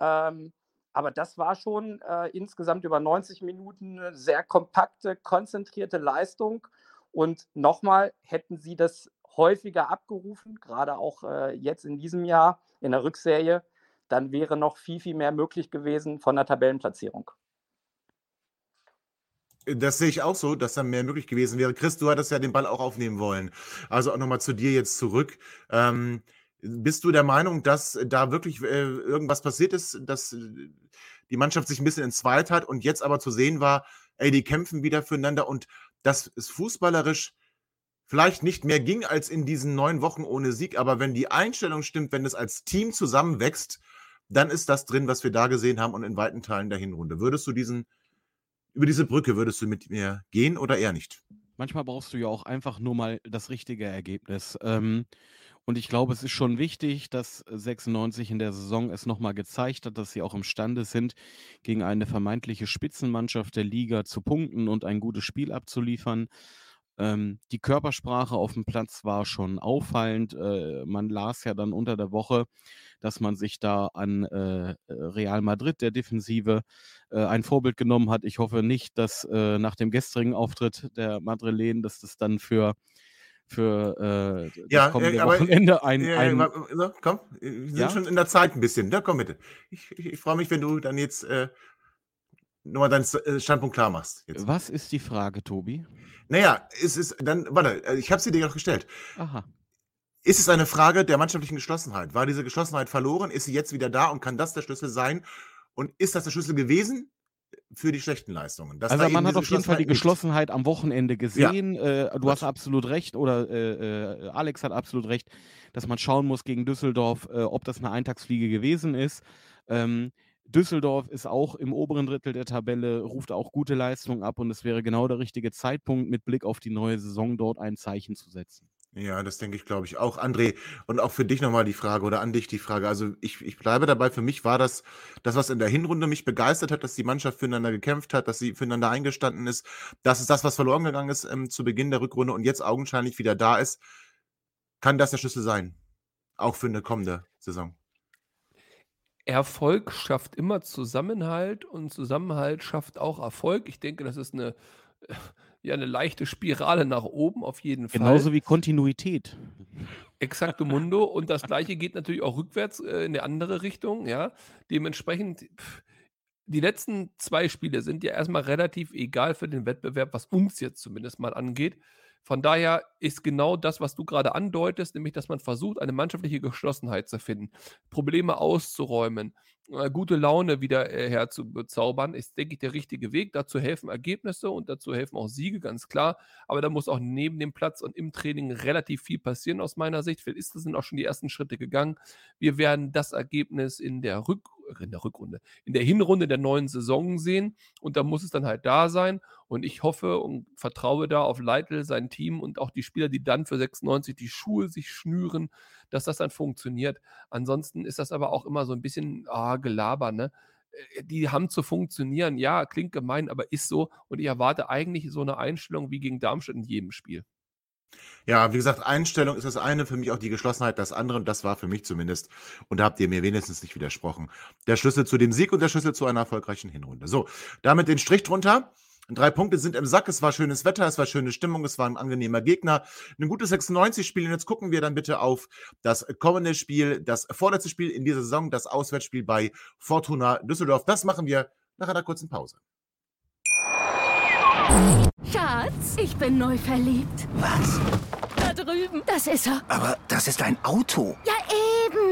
[0.00, 0.52] Ähm,
[0.92, 6.66] aber das war schon äh, insgesamt über 90 Minuten eine sehr kompakte, konzentrierte Leistung.
[7.12, 12.92] Und nochmal, hätten sie das häufiger abgerufen, gerade auch äh, jetzt in diesem Jahr in
[12.92, 13.62] der Rückserie,
[14.08, 17.30] dann wäre noch viel, viel mehr möglich gewesen von der Tabellenplatzierung.
[19.64, 21.72] Das sehe ich auch so, dass da mehr möglich gewesen wäre.
[21.72, 23.52] Chris, du hattest ja den Ball auch aufnehmen wollen.
[23.88, 25.38] Also auch nochmal zu dir jetzt zurück.
[25.70, 26.22] Ähm,
[26.60, 30.70] bist du der Meinung, dass da wirklich äh, irgendwas passiert ist, dass äh,
[31.30, 33.84] die Mannschaft sich ein bisschen entzweit hat und jetzt aber zu sehen war,
[34.16, 35.66] ey, die kämpfen wieder füreinander und
[36.02, 37.34] dass es fußballerisch
[38.06, 41.82] vielleicht nicht mehr ging als in diesen neun Wochen ohne Sieg, aber wenn die Einstellung
[41.82, 43.80] stimmt, wenn es als Team zusammenwächst,
[44.28, 47.20] dann ist das drin, was wir da gesehen haben und in weiten Teilen der Hinrunde.
[47.20, 47.86] Würdest du diesen
[48.74, 51.22] über diese Brücke würdest du mit mir gehen oder eher nicht?
[51.56, 54.58] Manchmal brauchst du ja auch einfach nur mal das richtige Ergebnis.
[54.62, 55.04] Ähm,
[55.64, 59.86] und ich glaube, es ist schon wichtig, dass 96 in der Saison es nochmal gezeigt
[59.86, 61.12] hat, dass sie auch imstande sind,
[61.62, 66.26] gegen eine vermeintliche Spitzenmannschaft der Liga zu punkten und ein gutes Spiel abzuliefern.
[66.98, 70.34] Ähm, die Körpersprache auf dem Platz war schon auffallend.
[70.34, 72.44] Äh, man las ja dann unter der Woche,
[73.00, 76.62] dass man sich da an äh, Real Madrid, der Defensive,
[77.10, 78.24] äh, ein Vorbild genommen hat.
[78.24, 82.74] Ich hoffe nicht, dass äh, nach dem gestrigen Auftritt der Madrilen, dass das dann für
[83.52, 87.50] für äh, Ja, das kommende äh, aber Wochenende ein, Ja, ein ja, so, komm, wir
[87.50, 87.90] sind Ja?
[87.90, 88.90] schon in der Zeit ein bisschen.
[88.90, 89.38] Da komm bitte.
[89.70, 91.48] Ich, ich, ich freue mich, wenn du dann jetzt äh,
[92.64, 94.24] nochmal deinen äh, Standpunkt klar machst.
[94.26, 94.46] Jetzt.
[94.46, 95.86] Was ist die Frage, Tobi?
[96.28, 98.86] Naja, es ist dann, warte, äh, ich habe sie dir noch gestellt.
[99.16, 99.44] Aha.
[100.24, 102.14] Ist es eine Frage der mannschaftlichen Geschlossenheit?
[102.14, 103.30] War diese Geschlossenheit verloren?
[103.30, 105.24] Ist sie jetzt wieder da und kann das der Schlüssel sein?
[105.74, 107.10] Und ist das der Schlüssel gewesen
[107.74, 108.78] für die schlechten Leistungen?
[108.78, 111.76] Dass Also man hat auf jeden Fall die Geschlossenheit am Wochenende gesehen.
[111.76, 115.28] Äh, du hast absolut recht, oder äh, äh, Alex hat absolut recht,
[115.72, 119.22] dass man schauen muss gegen Düsseldorf, äh, ob das eine Eintagsfliege gewesen ist.
[119.68, 120.12] Ähm,
[120.44, 124.64] Düsseldorf ist auch im oberen Drittel der Tabelle, ruft auch gute Leistungen ab und es
[124.64, 128.28] wäre genau der richtige Zeitpunkt, mit Blick auf die neue Saison dort ein Zeichen zu
[128.30, 128.68] setzen.
[128.94, 130.18] Ja, das denke ich, glaube ich auch.
[130.18, 130.54] André,
[130.86, 132.88] und auch für dich nochmal die Frage oder an dich die Frage.
[132.88, 134.82] Also ich, ich bleibe dabei, für mich war das,
[135.22, 138.38] das, was in der Hinrunde mich begeistert hat, dass die Mannschaft füreinander gekämpft hat, dass
[138.38, 139.66] sie füreinander eingestanden ist.
[140.02, 143.18] Das ist das, was verloren gegangen ist ähm, zu Beginn der Rückrunde und jetzt augenscheinlich
[143.18, 143.80] wieder da ist.
[144.82, 145.74] Kann das der Schlüssel sein?
[146.36, 147.74] Auch für eine kommende Saison.
[149.24, 153.68] Erfolg schafft immer Zusammenhalt und Zusammenhalt schafft auch Erfolg.
[153.68, 154.54] Ich denke, das ist eine,
[155.08, 155.14] äh,
[155.62, 158.00] ja, eine leichte Spirale nach oben auf jeden Fall.
[158.00, 159.36] Genauso wie Kontinuität.
[160.18, 161.04] Exacto Mundo.
[161.04, 164.32] Und das gleiche geht natürlich auch rückwärts äh, in die andere Richtung, ja.
[164.70, 165.82] Dementsprechend, pff,
[166.46, 170.82] die letzten zwei Spiele sind ja erstmal relativ egal für den Wettbewerb, was uns jetzt
[170.82, 171.78] zumindest mal angeht.
[172.22, 176.40] Von daher ist genau das, was du gerade andeutest, nämlich, dass man versucht, eine mannschaftliche
[176.40, 177.50] Geschlossenheit zu finden,
[177.90, 179.34] Probleme auszuräumen,
[179.70, 183.32] äh, gute Laune wieder äh, herzubezaubern, ist, denke ich, der richtige Weg.
[183.32, 186.18] Dazu helfen Ergebnisse und dazu helfen auch Siege, ganz klar.
[186.48, 190.02] Aber da muss auch neben dem Platz und im Training relativ viel passieren aus meiner
[190.02, 190.20] Sicht.
[190.20, 191.96] Vielleicht ist das sind auch schon die ersten Schritte gegangen.
[192.38, 194.48] Wir werden das Ergebnis in der, Rück
[194.80, 197.56] in der Rückrunde, in der Hinrunde der neuen Saison sehen.
[197.80, 199.20] Und da muss es dann halt da sein.
[199.48, 203.22] Und ich hoffe und vertraue da auf Leitl, sein Team und auch die Spieler, die
[203.22, 205.50] dann für 96 die Schuhe sich schnüren,
[205.90, 206.98] dass das dann funktioniert.
[207.30, 210.32] Ansonsten ist das aber auch immer so ein bisschen ah, Gelaber, ne?
[210.96, 212.38] Äh, Die haben zu funktionieren.
[212.38, 213.90] Ja, klingt gemein, aber ist so.
[214.08, 217.24] Und ich erwarte eigentlich so eine Einstellung wie gegen Darmstadt in jedem Spiel.
[218.26, 221.26] Ja, wie gesagt, Einstellung ist das eine, für mich auch die Geschlossenheit das andere und
[221.26, 222.28] das war für mich zumindest,
[222.68, 224.30] und da habt ihr mir wenigstens nicht widersprochen,
[224.66, 227.08] der Schlüssel zu dem Sieg und der Schlüssel zu einer erfolgreichen Hinrunde.
[227.08, 227.28] So,
[227.62, 228.72] damit den Strich drunter.
[229.08, 231.86] Drei Punkte sind im Sack, es war schönes Wetter, es war schöne Stimmung, es war
[231.86, 232.84] ein angenehmer Gegner.
[233.18, 235.48] Ein gutes 96-Spiel und jetzt gucken wir dann bitte auf
[235.82, 240.84] das kommende Spiel, das vorletzte Spiel in dieser Saison, das Auswärtsspiel bei Fortuna Düsseldorf.
[240.84, 242.56] Das machen wir nach einer kurzen Pause.
[245.30, 247.26] Schatz, ich bin neu verliebt.
[247.34, 247.80] Was?
[248.36, 249.02] Da drüben.
[249.06, 249.62] Das ist er.
[249.68, 251.16] Aber das ist ein Auto.
[251.24, 251.32] Ja,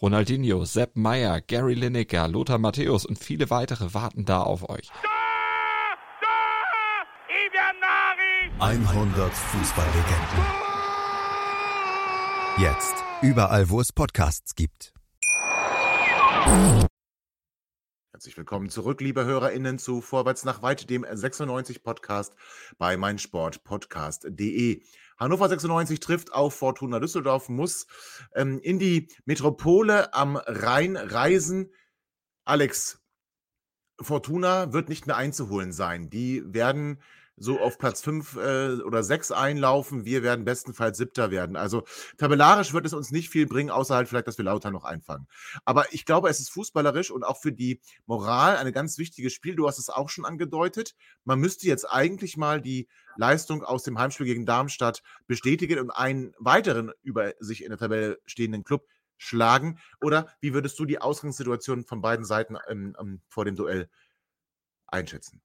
[0.00, 4.90] Ronaldinho, Sepp Meyer, Gary Lineker, Lothar Matthäus und viele weitere warten da auf euch.
[8.58, 10.44] 100 Fußballlegenden.
[12.58, 14.92] Jetzt überall, wo es Podcasts gibt.
[18.12, 22.34] Herzlich willkommen zurück, liebe HörerInnen, zu Vorwärts nach Weit, dem 96-Podcast
[22.78, 24.82] bei meinsportpodcast.de.
[25.16, 27.86] Hannover 96 trifft auf Fortuna Düsseldorf, muss
[28.34, 31.72] ähm, in die Metropole am Rhein reisen.
[32.44, 33.02] Alex,
[34.00, 36.10] Fortuna wird nicht mehr einzuholen sein.
[36.10, 37.02] Die werden
[37.36, 40.04] so auf Platz 5 äh, oder 6 einlaufen.
[40.04, 41.56] Wir werden bestenfalls Siebter werden.
[41.56, 41.84] Also
[42.16, 45.26] tabellarisch wird es uns nicht viel bringen, außer halt vielleicht, dass wir lauter noch einfangen.
[45.64, 49.54] Aber ich glaube, es ist fußballerisch und auch für die Moral ein ganz wichtiges Spiel.
[49.54, 50.94] Du hast es auch schon angedeutet.
[51.24, 56.34] Man müsste jetzt eigentlich mal die Leistung aus dem Heimspiel gegen Darmstadt bestätigen und einen
[56.38, 58.86] weiteren über sich in der Tabelle stehenden Club
[59.18, 59.78] schlagen.
[60.00, 63.88] Oder wie würdest du die Ausgangssituation von beiden Seiten ähm, ähm, vor dem Duell
[64.86, 65.42] einschätzen?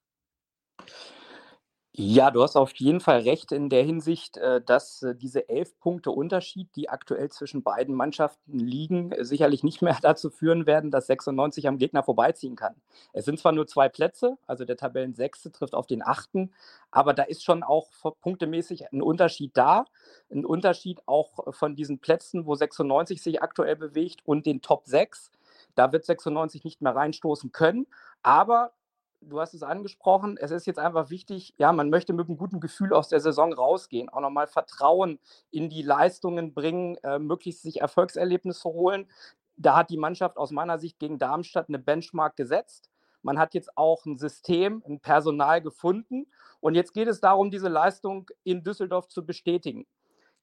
[1.93, 5.77] Ja, du hast auf jeden Fall recht in der Hinsicht, äh, dass äh, diese elf
[5.81, 10.89] Punkte Unterschied, die aktuell zwischen beiden Mannschaften liegen, äh, sicherlich nicht mehr dazu führen werden,
[10.89, 12.75] dass 96 am Gegner vorbeiziehen kann.
[13.11, 16.53] Es sind zwar nur zwei Plätze, also der Tabellensechste trifft auf den achten,
[16.91, 17.89] aber da ist schon auch
[18.21, 19.83] punktemäßig ein Unterschied da.
[20.31, 25.29] Ein Unterschied auch von diesen Plätzen, wo 96 sich aktuell bewegt und den Top 6.
[25.75, 27.85] Da wird 96 nicht mehr reinstoßen können.
[28.23, 28.71] Aber
[29.21, 32.59] du hast es angesprochen, es ist jetzt einfach wichtig, ja, man möchte mit einem guten
[32.59, 35.19] Gefühl aus der Saison rausgehen, auch nochmal Vertrauen
[35.51, 39.07] in die Leistungen bringen, äh, möglichst sich Erfolgserlebnisse holen.
[39.55, 42.89] Da hat die Mannschaft aus meiner Sicht gegen Darmstadt eine Benchmark gesetzt.
[43.21, 46.25] Man hat jetzt auch ein System, ein Personal gefunden.
[46.59, 49.85] Und jetzt geht es darum, diese Leistung in Düsseldorf zu bestätigen.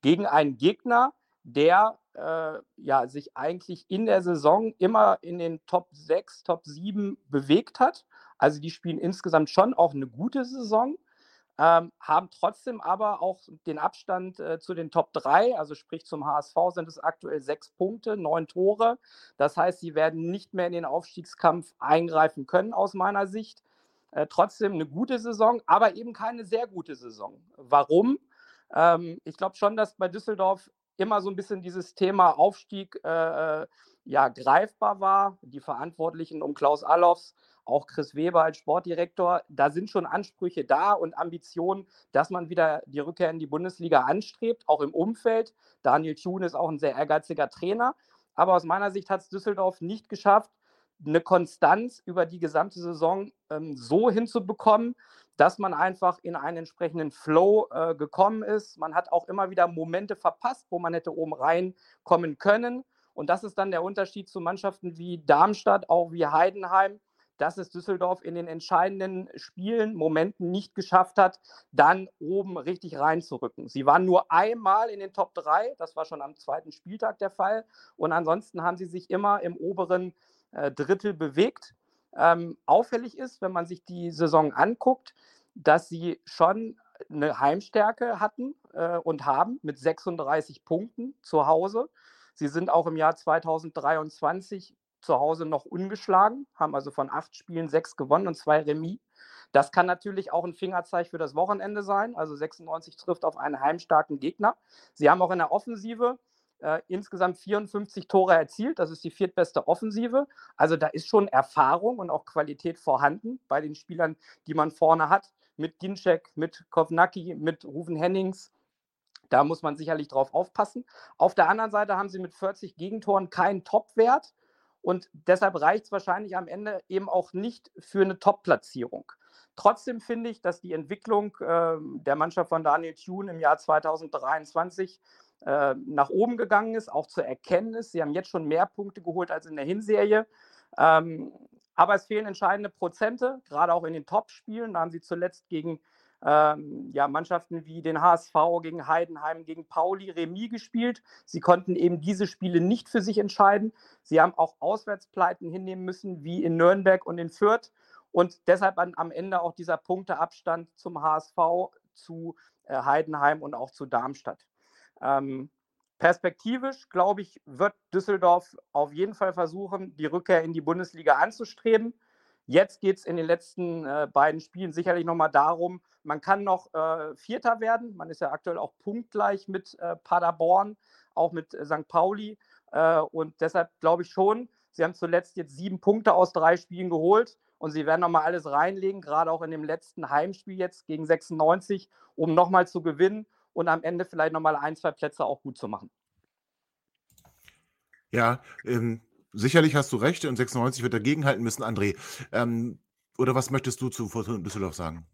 [0.01, 1.13] Gegen einen Gegner,
[1.43, 7.19] der äh, ja, sich eigentlich in der Saison immer in den Top 6, Top 7
[7.29, 8.05] bewegt hat
[8.39, 10.97] also die spielen insgesamt schon auch eine gute Saison,
[11.61, 16.25] ähm, haben trotzdem aber auch den Abstand äh, zu den Top 3, also sprich zum
[16.25, 18.99] HSV sind es aktuell sechs Punkte, neun Tore.
[19.37, 23.65] Das heißt, sie werden nicht mehr in den Aufstiegskampf eingreifen können aus meiner Sicht.
[24.13, 27.43] Äh, trotzdem eine gute Saison, aber eben keine sehr gute Saison.
[27.57, 28.21] Warum?
[28.73, 33.63] Ähm, ich glaube schon, dass bei Düsseldorf immer so ein bisschen dieses Thema Aufstieg äh,
[33.63, 33.67] äh
[34.05, 35.37] ja, greifbar war.
[35.43, 37.35] Die Verantwortlichen um Klaus Allofs
[37.69, 42.83] auch Chris Weber als Sportdirektor, da sind schon Ansprüche da und Ambitionen, dass man wieder
[42.87, 45.55] die Rückkehr in die Bundesliga anstrebt, auch im Umfeld.
[45.83, 47.95] Daniel Thun ist auch ein sehr ehrgeiziger Trainer.
[48.35, 50.51] Aber aus meiner Sicht hat es Düsseldorf nicht geschafft,
[51.05, 54.95] eine Konstanz über die gesamte Saison ähm, so hinzubekommen,
[55.37, 58.79] dass man einfach in einen entsprechenden Flow äh, gekommen ist.
[58.79, 62.85] Man hat auch immer wieder Momente verpasst, wo man hätte oben reinkommen können.
[63.15, 67.01] Und das ist dann der Unterschied zu Mannschaften wie Darmstadt, auch wie Heidenheim,
[67.39, 71.41] dass es Düsseldorf in den entscheidenden Spielen, Momenten nicht geschafft hat,
[71.73, 73.69] dann oben richtig reinzurücken.
[73.69, 77.31] Sie waren nur einmal in den Top 3, das war schon am zweiten Spieltag der
[77.31, 77.65] Fall.
[77.97, 80.15] Und ansonsten haben sie sich immer im oberen
[80.53, 81.75] äh, Drittel bewegt.
[82.17, 85.15] Ähm, auffällig ist, wenn man sich die Saison anguckt,
[85.55, 86.79] dass sie schon
[87.11, 91.89] eine Heimstärke hatten äh, und haben mit 36 Punkten zu Hause.
[92.35, 97.69] Sie sind auch im Jahr 2023 zu Hause noch ungeschlagen, haben also von acht Spielen
[97.69, 98.99] sechs gewonnen und zwei Remis.
[99.53, 102.15] Das kann natürlich auch ein Fingerzeig für das Wochenende sein.
[102.17, 104.57] Also 96 trifft auf einen heimstarken Gegner.
[104.95, 106.19] Sie haben auch in der Offensive
[106.61, 108.79] äh, insgesamt 54 Tore erzielt.
[108.79, 110.27] Das ist die viertbeste Offensive.
[110.57, 115.09] Also da ist schon Erfahrung und auch Qualität vorhanden bei den Spielern, die man vorne
[115.09, 115.33] hat.
[115.57, 118.53] Mit Ginczek, mit Kovnacki, mit Rufen Hennings.
[119.29, 120.85] Da muss man sicherlich drauf aufpassen.
[121.17, 124.33] Auf der anderen Seite haben sie mit 40 Gegentoren keinen Topwert.
[124.83, 129.11] Und deshalb reicht es wahrscheinlich am Ende eben auch nicht für eine Top-Platzierung.
[129.57, 135.01] Trotzdem finde ich, dass die Entwicklung äh, der Mannschaft von Daniel Thune im Jahr 2023
[135.45, 137.91] äh, nach oben gegangen ist, auch zur Erkenntnis.
[137.91, 140.27] Sie haben jetzt schon mehr Punkte geholt als in der Hinserie.
[140.79, 141.33] Ähm,
[141.75, 144.75] aber es fehlen entscheidende Prozente, gerade auch in den Top-Spielen.
[144.75, 145.81] Da haben sie zuletzt gegen
[146.25, 151.03] ähm, ja, Mannschaften wie den HSV, gegen Heidenheim, gegen Pauli Remis gespielt.
[151.25, 153.73] Sie konnten eben diese Spiele nicht für sich entscheiden.
[154.03, 157.71] Sie haben auch Auswärtspleiten hinnehmen müssen, wie in Nürnberg und in Fürth.
[158.11, 161.37] Und deshalb an, am Ende auch dieser Punkteabstand zum HSV,
[161.95, 164.47] zu äh, Heidenheim und auch zu Darmstadt.
[165.01, 165.51] Ähm,
[165.99, 171.95] perspektivisch, glaube ich, wird Düsseldorf auf jeden Fall versuchen, die Rückkehr in die Bundesliga anzustreben.
[172.51, 176.73] Jetzt geht es in den letzten äh, beiden Spielen sicherlich nochmal darum, man kann noch
[176.73, 177.95] äh, Vierter werden.
[177.95, 180.79] Man ist ja aktuell auch punktgleich mit äh, Paderborn,
[181.15, 181.87] auch mit äh, St.
[181.87, 182.39] Pauli.
[182.73, 186.89] Äh, und deshalb glaube ich schon, sie haben zuletzt jetzt sieben Punkte aus drei Spielen
[186.89, 187.37] geholt.
[187.59, 191.91] Und sie werden nochmal alles reinlegen, gerade auch in dem letzten Heimspiel jetzt gegen 96,
[192.15, 195.69] um nochmal zu gewinnen und am Ende vielleicht nochmal ein, zwei Plätze auch gut zu
[195.69, 195.91] machen.
[198.13, 201.97] Ja, ähm, sicherlich hast du recht und 96 wird dagegenhalten müssen, André.
[202.33, 202.79] Ähm,
[203.19, 205.07] oder was möchtest du zu Fortuna Düsseldorf sagen?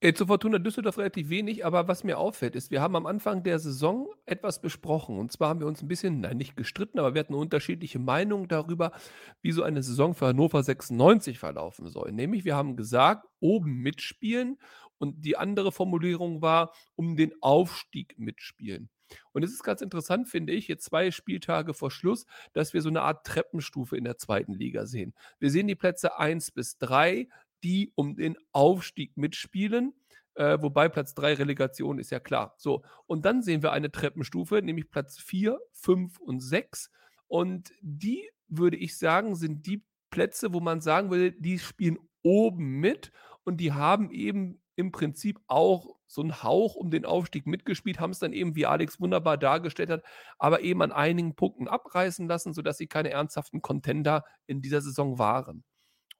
[0.00, 3.42] Äh, zu Fortuna Düsseldorf relativ wenig, aber was mir auffällt, ist, wir haben am Anfang
[3.42, 5.18] der Saison etwas besprochen.
[5.18, 8.46] Und zwar haben wir uns ein bisschen, nein, nicht gestritten, aber wir hatten unterschiedliche Meinungen
[8.46, 8.92] darüber,
[9.40, 12.12] wie so eine Saison für Hannover 96 verlaufen soll.
[12.12, 14.58] Nämlich, wir haben gesagt, oben mitspielen
[14.98, 18.90] und die andere Formulierung war, um den Aufstieg mitspielen.
[19.32, 22.88] Und es ist ganz interessant, finde ich, jetzt zwei Spieltage vor Schluss, dass wir so
[22.88, 25.14] eine Art Treppenstufe in der zweiten Liga sehen.
[25.38, 27.28] Wir sehen die Plätze 1 bis 3,
[27.62, 29.94] die um den Aufstieg mitspielen.
[30.34, 32.54] Äh, wobei Platz 3 Relegation ist ja klar.
[32.58, 36.90] So, und dann sehen wir eine Treppenstufe, nämlich Platz 4, 5 und 6.
[37.28, 42.80] Und die, würde ich sagen, sind die Plätze, wo man sagen würde, die spielen oben
[42.80, 43.12] mit
[43.44, 48.10] und die haben eben im Prinzip auch so einen Hauch um den Aufstieg mitgespielt, haben
[48.10, 50.02] es dann eben, wie Alex wunderbar dargestellt hat,
[50.38, 55.18] aber eben an einigen Punkten abreißen lassen, sodass sie keine ernsthaften Contender in dieser Saison
[55.18, 55.64] waren.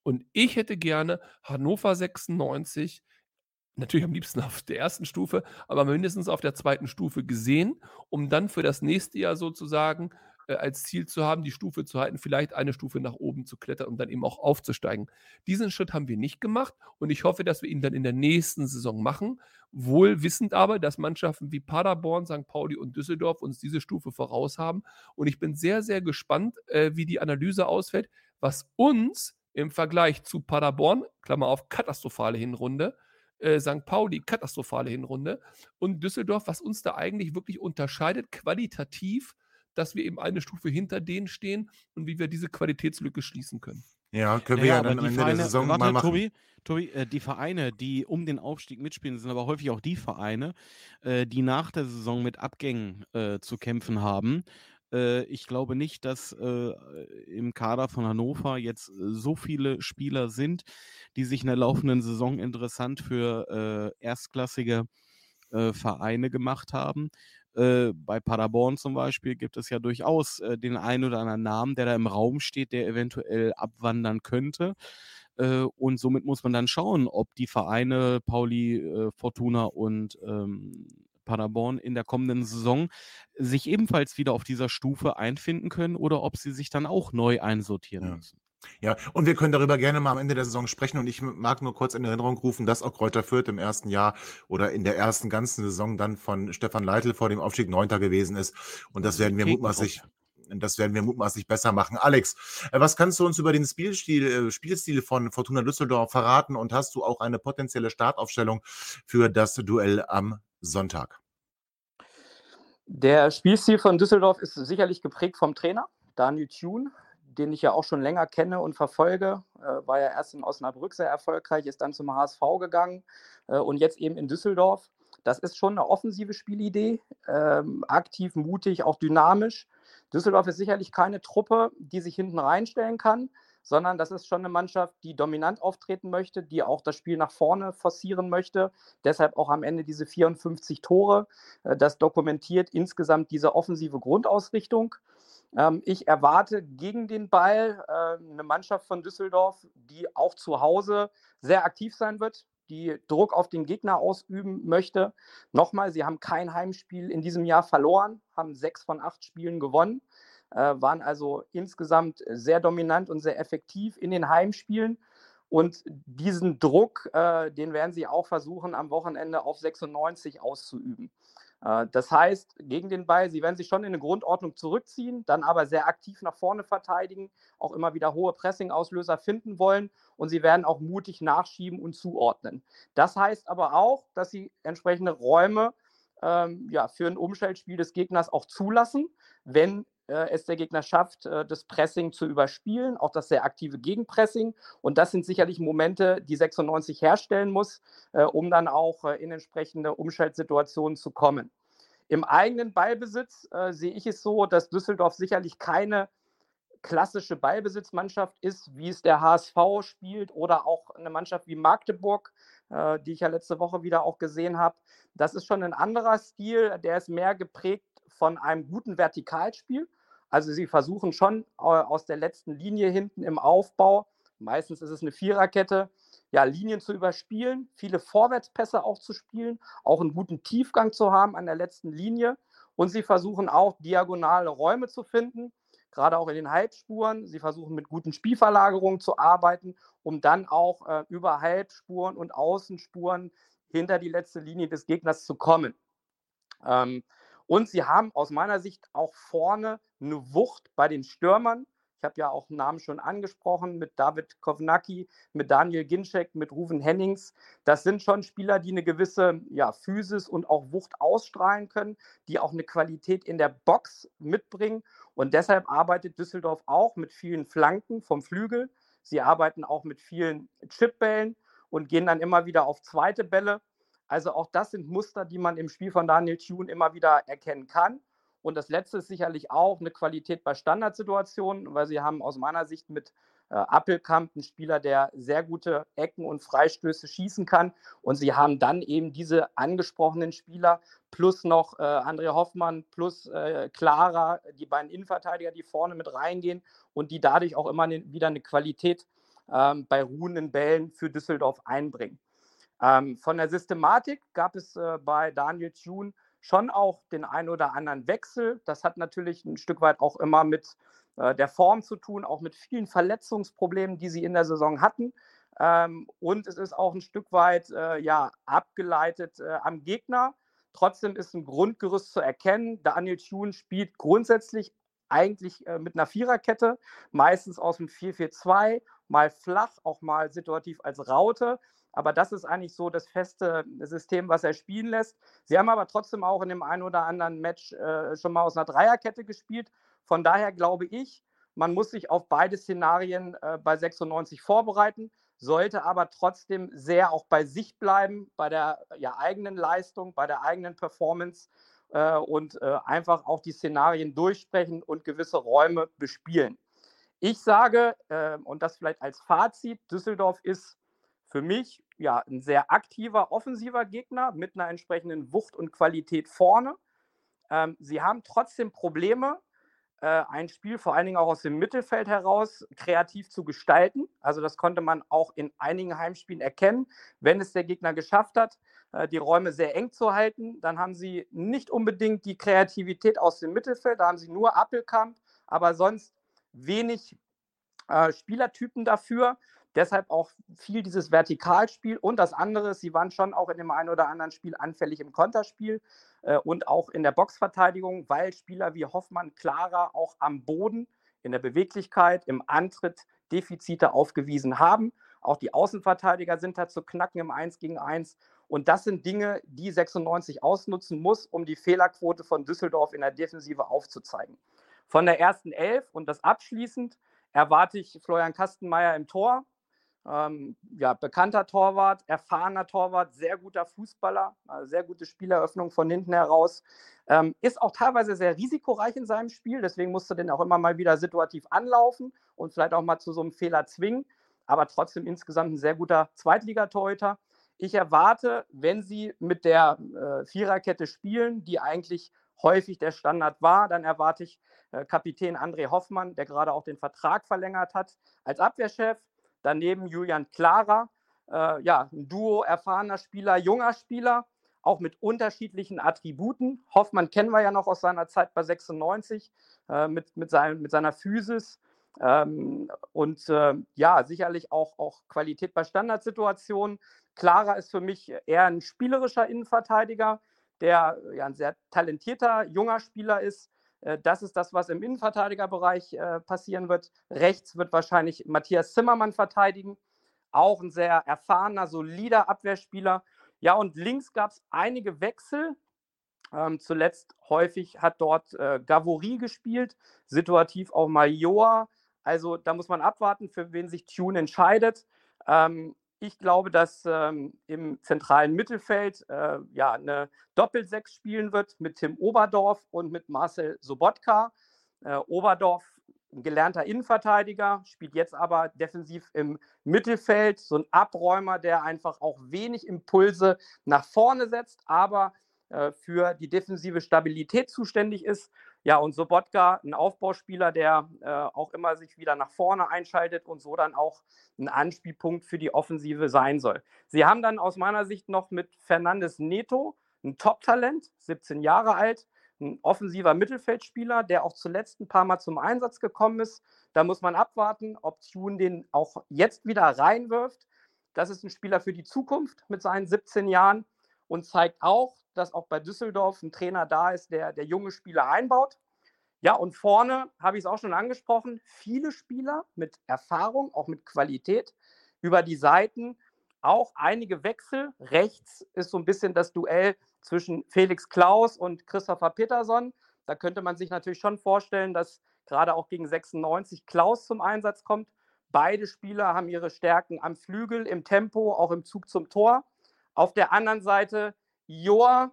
[0.03, 3.03] Und ich hätte gerne Hannover 96
[3.77, 8.29] natürlich am liebsten auf der ersten Stufe, aber mindestens auf der zweiten Stufe gesehen, um
[8.29, 10.11] dann für das nächste Jahr sozusagen
[10.49, 13.57] äh, als Ziel zu haben, die Stufe zu halten, vielleicht eine Stufe nach oben zu
[13.57, 15.07] klettern und dann eben auch aufzusteigen.
[15.47, 18.13] Diesen Schritt haben wir nicht gemacht und ich hoffe, dass wir ihn dann in der
[18.13, 19.41] nächsten Saison machen.
[19.73, 22.47] Wohl wissend aber, dass Mannschaften wie Paderborn, St.
[22.47, 24.83] Pauli und Düsseldorf uns diese Stufe voraus haben.
[25.17, 28.09] Und ich bin sehr, sehr gespannt, äh, wie die Analyse ausfällt,
[28.41, 32.97] was uns im Vergleich zu Paderborn, Klammer auf, katastrophale Hinrunde,
[33.39, 33.85] äh, St.
[33.85, 35.41] Pauli, katastrophale Hinrunde
[35.79, 39.35] und Düsseldorf, was uns da eigentlich wirklich unterscheidet, qualitativ
[39.75, 43.85] dass wir eben eine Stufe hinter denen stehen und wie wir diese Qualitätslücke schließen können.
[44.13, 46.07] Ja, können wir ja, ja dann am Ende Vereine, der Saison warte, mal machen.
[46.07, 46.33] Tobi,
[46.63, 50.55] Tobi äh, die Vereine, die um den Aufstieg mitspielen, sind aber häufig auch die Vereine,
[51.03, 54.45] äh, die nach der Saison mit Abgängen äh, zu kämpfen haben.
[54.95, 56.73] Äh, ich glaube nicht, dass äh,
[57.27, 60.63] im Kader von Hannover jetzt äh, so viele Spieler sind,
[61.17, 64.85] die sich in der laufenden Saison interessant für erstklassige
[65.51, 67.11] Vereine gemacht haben.
[67.55, 71.75] Äh, bei Paderborn zum Beispiel gibt es ja durchaus äh, den einen oder anderen Namen,
[71.75, 74.75] der da im Raum steht, der eventuell abwandern könnte.
[75.37, 80.87] Äh, und somit muss man dann schauen, ob die Vereine Pauli, äh, Fortuna und ähm,
[81.25, 82.89] Paderborn in der kommenden Saison
[83.37, 87.41] sich ebenfalls wieder auf dieser Stufe einfinden können oder ob sie sich dann auch neu
[87.41, 88.17] einsortieren ja.
[88.17, 88.39] müssen.
[88.81, 90.99] Ja, und wir können darüber gerne mal am Ende der Saison sprechen.
[90.99, 94.15] Und ich mag nur kurz in Erinnerung rufen, dass auch Kräuter Fürth im ersten Jahr
[94.49, 98.37] oder in der ersten ganzen Saison dann von Stefan Leitl vor dem Aufstieg Neunter gewesen
[98.37, 98.55] ist.
[98.93, 100.03] Und das werden wir mutmaßlich,
[100.49, 101.97] das werden wir mutmaßlich besser machen.
[101.97, 102.35] Alex,
[102.73, 106.57] äh, was kannst du uns über den Spielstil, äh, Spielstil von Fortuna Düsseldorf verraten?
[106.57, 108.61] Und hast du auch eine potenzielle Startaufstellung
[109.07, 111.21] für das Duell am Sonntag?
[112.87, 116.91] Der Spielstil von Düsseldorf ist sicherlich geprägt vom Trainer, Daniel Thune
[117.35, 119.43] den ich ja auch schon länger kenne und verfolge.
[119.59, 123.05] Äh, war ja erst in Osnabrück sehr erfolgreich, ist dann zum HSV gegangen
[123.49, 124.91] äh, und jetzt eben in Düsseldorf.
[125.25, 129.67] Das ist schon eine offensive Spielidee, ähm, aktiv, mutig, auch dynamisch.
[130.13, 133.31] Düsseldorf ist sicherlich keine Truppe, die sich hinten reinstellen kann,
[133.63, 137.33] sondern das ist schon eine Mannschaft, die dominant auftreten möchte, die auch das Spiel nach
[137.33, 138.71] vorne forcieren möchte.
[139.05, 141.27] Deshalb auch am Ende diese 54 Tore.
[141.65, 144.95] Äh, das dokumentiert insgesamt diese offensive Grundausrichtung.
[145.57, 151.11] Ähm, ich erwarte gegen den Ball äh, eine Mannschaft von Düsseldorf, die auch zu Hause
[151.41, 155.13] sehr aktiv sein wird, die Druck auf den Gegner ausüben möchte.
[155.53, 160.03] Nochmal, sie haben kein Heimspiel in diesem Jahr verloren, haben sechs von acht Spielen gewonnen,
[160.51, 164.99] äh, waren also insgesamt sehr dominant und sehr effektiv in den Heimspielen.
[165.51, 171.13] Und diesen Druck, äh, den werden sie auch versuchen, am Wochenende auf 96 auszuüben.
[171.65, 175.43] Äh, das heißt, gegen den Ball, sie werden sich schon in eine Grundordnung zurückziehen, dann
[175.43, 180.43] aber sehr aktiv nach vorne verteidigen, auch immer wieder hohe Pressing-Auslöser finden wollen und sie
[180.43, 182.63] werden auch mutig nachschieben und zuordnen.
[182.95, 185.73] Das heißt aber auch, dass sie entsprechende Räume
[186.23, 189.09] ähm, ja, für ein Umschaltspiel des Gegners auch zulassen,
[189.45, 193.79] wenn äh, es der Gegner schafft, äh, das Pressing zu überspielen, auch das sehr aktive
[193.79, 194.55] Gegenpressing.
[194.81, 199.95] Und das sind sicherlich Momente, die 96 herstellen muss, äh, um dann auch in entsprechende
[199.95, 201.51] Umschaltsituationen zu kommen.
[202.09, 206.09] Im eigenen Ballbesitz äh, sehe ich es so, dass Düsseldorf sicherlich keine
[206.83, 212.31] klassische Ballbesitzmannschaft ist, wie es der HSV spielt oder auch eine Mannschaft wie Magdeburg,
[212.69, 214.77] äh, die ich ja letzte Woche wieder auch gesehen habe.
[215.15, 219.89] Das ist schon ein anderer Stil, der ist mehr geprägt von einem guten Vertikalspiel.
[220.35, 224.09] Also sie versuchen schon aus der letzten Linie hinten im Aufbau,
[224.41, 225.91] meistens ist es eine Viererkette,
[226.33, 231.37] ja, Linien zu überspielen, viele Vorwärtspässe auch zu spielen, auch einen guten Tiefgang zu haben
[231.37, 232.37] an der letzten Linie.
[232.75, 235.53] Und sie versuchen auch diagonale Räume zu finden,
[235.93, 237.29] gerade auch in den Halbspuren.
[237.29, 243.31] Sie versuchen mit guten Spielverlagerungen zu arbeiten, um dann auch äh, über Halbspuren und Außenspuren
[243.69, 245.79] hinter die letzte Linie des Gegners zu kommen.
[246.67, 247.05] Ähm,
[247.47, 251.67] und sie haben aus meiner Sicht auch vorne eine Wucht bei den Stürmern.
[251.99, 256.83] Ich habe ja auch Namen schon angesprochen mit David Kovnacki, mit Daniel Ginczek, mit Ruven
[256.83, 257.33] Hennings.
[257.65, 261.97] Das sind schon Spieler, die eine gewisse ja, Physis und auch Wucht ausstrahlen können,
[262.29, 264.83] die auch eine Qualität in der Box mitbringen.
[265.15, 268.69] Und deshalb arbeitet Düsseldorf auch mit vielen Flanken vom Flügel.
[269.03, 271.37] Sie arbeiten auch mit vielen Chipbällen
[271.71, 273.63] und gehen dann immer wieder auf zweite Bälle.
[274.09, 277.67] Also auch das sind Muster, die man im Spiel von Daniel Thune immer wieder erkennen
[277.67, 278.01] kann.
[278.45, 282.67] Und das letzte ist sicherlich auch eine Qualität bei Standardsituationen, weil sie haben aus meiner
[282.67, 283.13] Sicht mit
[283.51, 287.75] Äh, Appelkamp, ein Spieler, der sehr gute Ecken und Freistöße schießen kann.
[288.01, 290.81] Und sie haben dann eben diese angesprochenen Spieler
[291.11, 296.63] plus noch äh, André Hoffmann plus äh, Clara, die beiden Innenverteidiger, die vorne mit reingehen
[296.95, 299.07] und die dadurch auch immer ne, wieder eine Qualität
[299.53, 302.19] ähm, bei ruhenden Bällen für Düsseldorf einbringen.
[302.81, 306.13] Ähm, von der Systematik gab es äh, bei Daniel Thune
[306.45, 308.61] schon auch den ein oder anderen Wechsel.
[308.67, 310.77] Das hat natürlich ein Stück weit auch immer mit
[311.17, 315.15] äh, der Form zu tun, auch mit vielen Verletzungsproblemen, die sie in der Saison hatten.
[315.59, 320.35] Ähm, und es ist auch ein Stück weit äh, ja, abgeleitet äh, am Gegner.
[320.75, 322.83] Trotzdem ist ein Grundgerüst zu erkennen.
[322.83, 324.75] Daniel Thune spielt grundsätzlich
[325.09, 326.79] eigentlich äh, mit einer Viererkette,
[327.11, 331.59] meistens aus dem 4-4-2, mal flach, auch mal situativ als Raute.
[331.95, 335.17] Aber das ist eigentlich so das feste System, was er spielen lässt.
[335.45, 338.57] Sie haben aber trotzdem auch in dem einen oder anderen Match äh, schon mal aus
[338.57, 339.71] einer Dreierkette gespielt.
[340.05, 341.23] Von daher glaube ich,
[341.55, 347.27] man muss sich auf beide Szenarien äh, bei 96 vorbereiten, sollte aber trotzdem sehr auch
[347.27, 351.49] bei sich bleiben, bei der ja, eigenen Leistung, bei der eigenen Performance
[351.91, 356.59] äh, und äh, einfach auch die Szenarien durchsprechen und gewisse Räume bespielen.
[357.21, 360.77] Ich sage, äh, und das vielleicht als Fazit, Düsseldorf ist
[361.35, 366.77] für mich ja ein sehr aktiver, offensiver Gegner mit einer entsprechenden Wucht und Qualität vorne.
[367.51, 369.41] Ähm, sie haben trotzdem Probleme,
[370.01, 374.09] äh, ein Spiel vor allen Dingen auch aus dem Mittelfeld heraus kreativ zu gestalten.
[374.21, 376.87] Also das konnte man auch in einigen Heimspielen erkennen.
[377.19, 378.57] Wenn es der Gegner geschafft hat,
[378.93, 383.41] äh, die Räume sehr eng zu halten, dann haben sie nicht unbedingt die Kreativität aus
[383.41, 385.17] dem Mittelfeld, da haben sie nur Appelkamp,
[385.49, 386.15] aber sonst
[386.53, 387.17] wenig
[387.89, 389.37] äh, Spielertypen dafür.
[389.75, 393.89] Deshalb auch viel dieses Vertikalspiel und das andere, sie waren schon auch in dem einen
[393.89, 395.81] oder anderen Spiel anfällig im Konterspiel
[396.23, 400.87] äh, und auch in der Boxverteidigung, weil Spieler wie Hoffmann, Clara auch am Boden
[401.23, 404.93] in der Beweglichkeit, im Antritt Defizite aufgewiesen haben.
[405.21, 408.17] Auch die Außenverteidiger sind da zu knacken im 1 gegen 1.
[408.47, 413.11] Und das sind Dinge, die 96 ausnutzen muss, um die Fehlerquote von Düsseldorf in der
[413.11, 414.39] Defensive aufzuzeigen.
[414.87, 416.99] Von der ersten Elf und das abschließend
[417.33, 419.45] erwarte ich Florian Kastenmeier im Tor.
[420.07, 426.13] Ähm, ja, bekannter Torwart, erfahrener Torwart, sehr guter Fußballer, also sehr gute Spieleröffnung von hinten
[426.13, 426.63] heraus.
[427.07, 430.77] Ähm, ist auch teilweise sehr risikoreich in seinem Spiel, deswegen musste den auch immer mal
[430.77, 434.05] wieder situativ anlaufen und vielleicht auch mal zu so einem Fehler zwingen.
[434.47, 437.19] Aber trotzdem insgesamt ein sehr guter Zweitligatorhüter.
[437.57, 442.13] Ich erwarte, wenn sie mit der äh, Viererkette spielen, die eigentlich
[442.43, 444.39] häufig der Standard war, dann erwarte ich
[444.73, 448.99] äh, Kapitän André Hoffmann, der gerade auch den Vertrag verlängert hat, als Abwehrchef.
[449.45, 450.89] Daneben Julian Klara,
[451.31, 454.27] äh, ja, ein Duo erfahrener Spieler, junger Spieler,
[454.63, 456.65] auch mit unterschiedlichen Attributen.
[456.75, 459.31] Hoffmann kennen wir ja noch aus seiner Zeit bei 96
[459.69, 461.61] äh, mit, mit, sein, mit seiner Physis.
[462.01, 466.81] Ähm, und äh, ja, sicherlich auch, auch Qualität bei Standardsituationen.
[467.15, 470.23] Clara ist für mich eher ein spielerischer Innenverteidiger,
[470.63, 473.51] der ja ein sehr talentierter junger Spieler ist,
[474.03, 476.91] das ist das, was im Innenverteidigerbereich äh, passieren wird.
[477.11, 479.77] Rechts wird wahrscheinlich Matthias Zimmermann verteidigen.
[480.31, 483.05] Auch ein sehr erfahrener, solider Abwehrspieler.
[483.41, 485.55] Ja, und links gab es einige Wechsel.
[486.33, 491.69] Ähm, zuletzt häufig hat dort äh, Gavori gespielt, situativ auch mal Joa.
[492.03, 494.87] Also da muss man abwarten, für wen sich Tune entscheidet.
[495.27, 501.77] Ähm, ich glaube, dass ähm, im zentralen Mittelfeld äh, ja, eine Doppelsechs spielen wird mit
[501.77, 504.33] Tim Oberdorf und mit Marcel Sobotka.
[504.85, 505.65] Äh, Oberdorf,
[506.13, 512.67] gelernter Innenverteidiger, spielt jetzt aber defensiv im Mittelfeld, so ein Abräumer, der einfach auch wenig
[512.67, 515.13] Impulse nach vorne setzt, aber
[515.49, 518.31] äh, für die defensive Stabilität zuständig ist.
[518.67, 523.43] Ja, und Sobotka, ein Aufbauspieler, der äh, auch immer sich wieder nach vorne einschaltet und
[523.43, 524.03] so dann auch
[524.39, 526.63] ein Anspielpunkt für die Offensive sein soll.
[526.89, 532.07] Sie haben dann aus meiner Sicht noch mit Fernandes Neto ein Top-Talent, 17 Jahre alt,
[532.41, 536.43] ein offensiver Mittelfeldspieler, der auch zuletzt ein paar Mal zum Einsatz gekommen ist.
[536.73, 540.47] Da muss man abwarten, ob Tune den auch jetzt wieder reinwirft.
[540.95, 543.67] Das ist ein Spieler für die Zukunft mit seinen 17 Jahren
[544.09, 548.09] und zeigt auch, dass auch bei Düsseldorf ein Trainer da ist, der, der junge Spieler
[548.09, 548.59] einbaut.
[549.21, 553.87] Ja, und vorne habe ich es auch schon angesprochen, viele Spieler mit Erfahrung, auch mit
[553.87, 554.55] Qualität
[555.01, 555.97] über die Seiten,
[556.43, 557.73] auch einige Wechsel.
[557.81, 562.75] Rechts ist so ein bisschen das Duell zwischen Felix Klaus und Christopher Peterson.
[563.07, 567.65] Da könnte man sich natürlich schon vorstellen, dass gerade auch gegen 96 Klaus zum Einsatz
[567.65, 567.89] kommt.
[568.31, 572.45] Beide Spieler haben ihre Stärken am Flügel, im Tempo, auch im Zug zum Tor.
[572.95, 574.15] Auf der anderen Seite
[574.47, 575.13] Joa,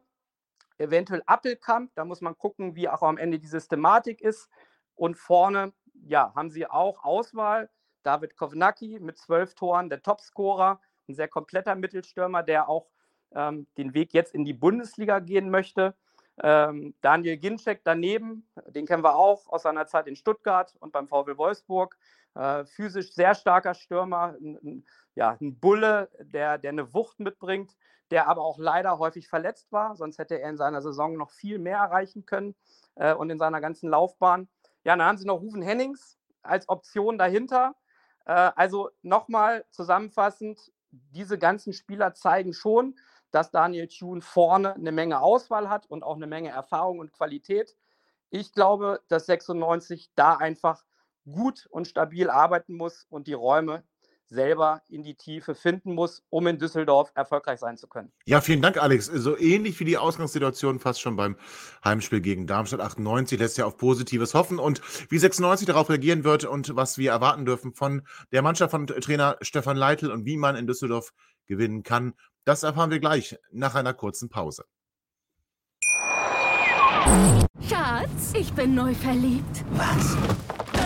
[0.78, 1.92] eventuell Appelkamp.
[1.96, 4.50] Da muss man gucken, wie auch am Ende die Systematik ist.
[4.96, 5.74] Und vorne,
[6.06, 7.70] ja, haben sie auch Auswahl
[8.04, 12.90] David Kovnacki mit zwölf Toren, der Topscorer, ein sehr kompletter Mittelstürmer, der auch
[13.34, 15.96] ähm, den Weg jetzt in die Bundesliga gehen möchte.
[16.42, 21.08] Ähm, Daniel Ginczek daneben, den kennen wir auch aus seiner Zeit in Stuttgart und beim
[21.08, 21.98] VW Wolfsburg.
[22.34, 27.76] Äh, physisch sehr starker Stürmer, ein, ja, ein Bulle, der, der eine Wucht mitbringt,
[28.10, 29.96] der aber auch leider häufig verletzt war.
[29.96, 32.56] Sonst hätte er in seiner Saison noch viel mehr erreichen können
[32.96, 34.48] äh, und in seiner ganzen Laufbahn.
[34.84, 37.76] Ja, dann haben sie noch Rufen Hennings als Option dahinter.
[38.26, 42.96] Äh, also nochmal zusammenfassend, diese ganzen Spieler zeigen schon,
[43.32, 47.76] dass Daniel Thune vorne eine Menge Auswahl hat und auch eine Menge Erfahrung und Qualität.
[48.30, 50.84] Ich glaube, dass 96 da einfach
[51.30, 53.84] gut und stabil arbeiten muss und die Räume
[54.32, 58.12] selber in die Tiefe finden muss, um in Düsseldorf erfolgreich sein zu können.
[58.26, 59.08] Ja, vielen Dank, Alex.
[59.08, 61.36] So ähnlich wie die Ausgangssituation fast schon beim
[61.84, 66.46] Heimspiel gegen Darmstadt 98 lässt ja auf Positives hoffen und wie 96 darauf reagieren wird
[66.46, 70.56] und was wir erwarten dürfen von der Mannschaft von Trainer Stefan Leitl und wie man
[70.56, 71.12] in Düsseldorf
[71.46, 72.14] gewinnen kann,
[72.46, 74.64] das erfahren wir gleich nach einer kurzen Pause.
[77.68, 79.66] Schatz, ich bin neu verliebt.
[79.72, 80.16] Was?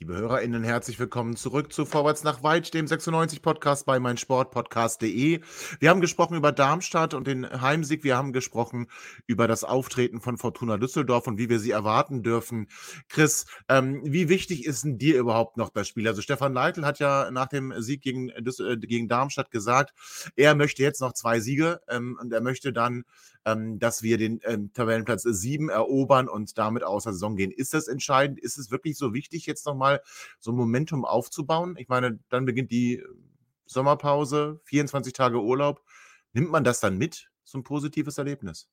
[0.00, 5.40] Liebe HörerInnen, herzlich willkommen zurück zu Vorwärts nach Weit, dem 96-Podcast bei meinsportpodcast.de.
[5.80, 8.04] Wir haben gesprochen über Darmstadt und den Heimsieg.
[8.04, 8.86] Wir haben gesprochen
[9.26, 12.68] über das Auftreten von Fortuna Düsseldorf und wie wir sie erwarten dürfen.
[13.08, 16.06] Chris, ähm, wie wichtig ist denn dir überhaupt noch das Spiel?
[16.06, 19.94] Also Stefan Leitl hat ja nach dem Sieg gegen, äh, gegen Darmstadt gesagt,
[20.36, 23.02] er möchte jetzt noch zwei Siege ähm, und er möchte dann
[23.48, 27.50] ähm, dass wir den ähm, Tabellenplatz 7 erobern und damit aus der Saison gehen.
[27.50, 28.38] Ist das entscheidend?
[28.38, 30.02] Ist es wirklich so wichtig, jetzt nochmal
[30.38, 31.74] so ein Momentum aufzubauen?
[31.78, 33.02] Ich meine, dann beginnt die
[33.66, 35.82] Sommerpause, 24 Tage Urlaub.
[36.32, 38.68] Nimmt man das dann mit, so ein positives Erlebnis?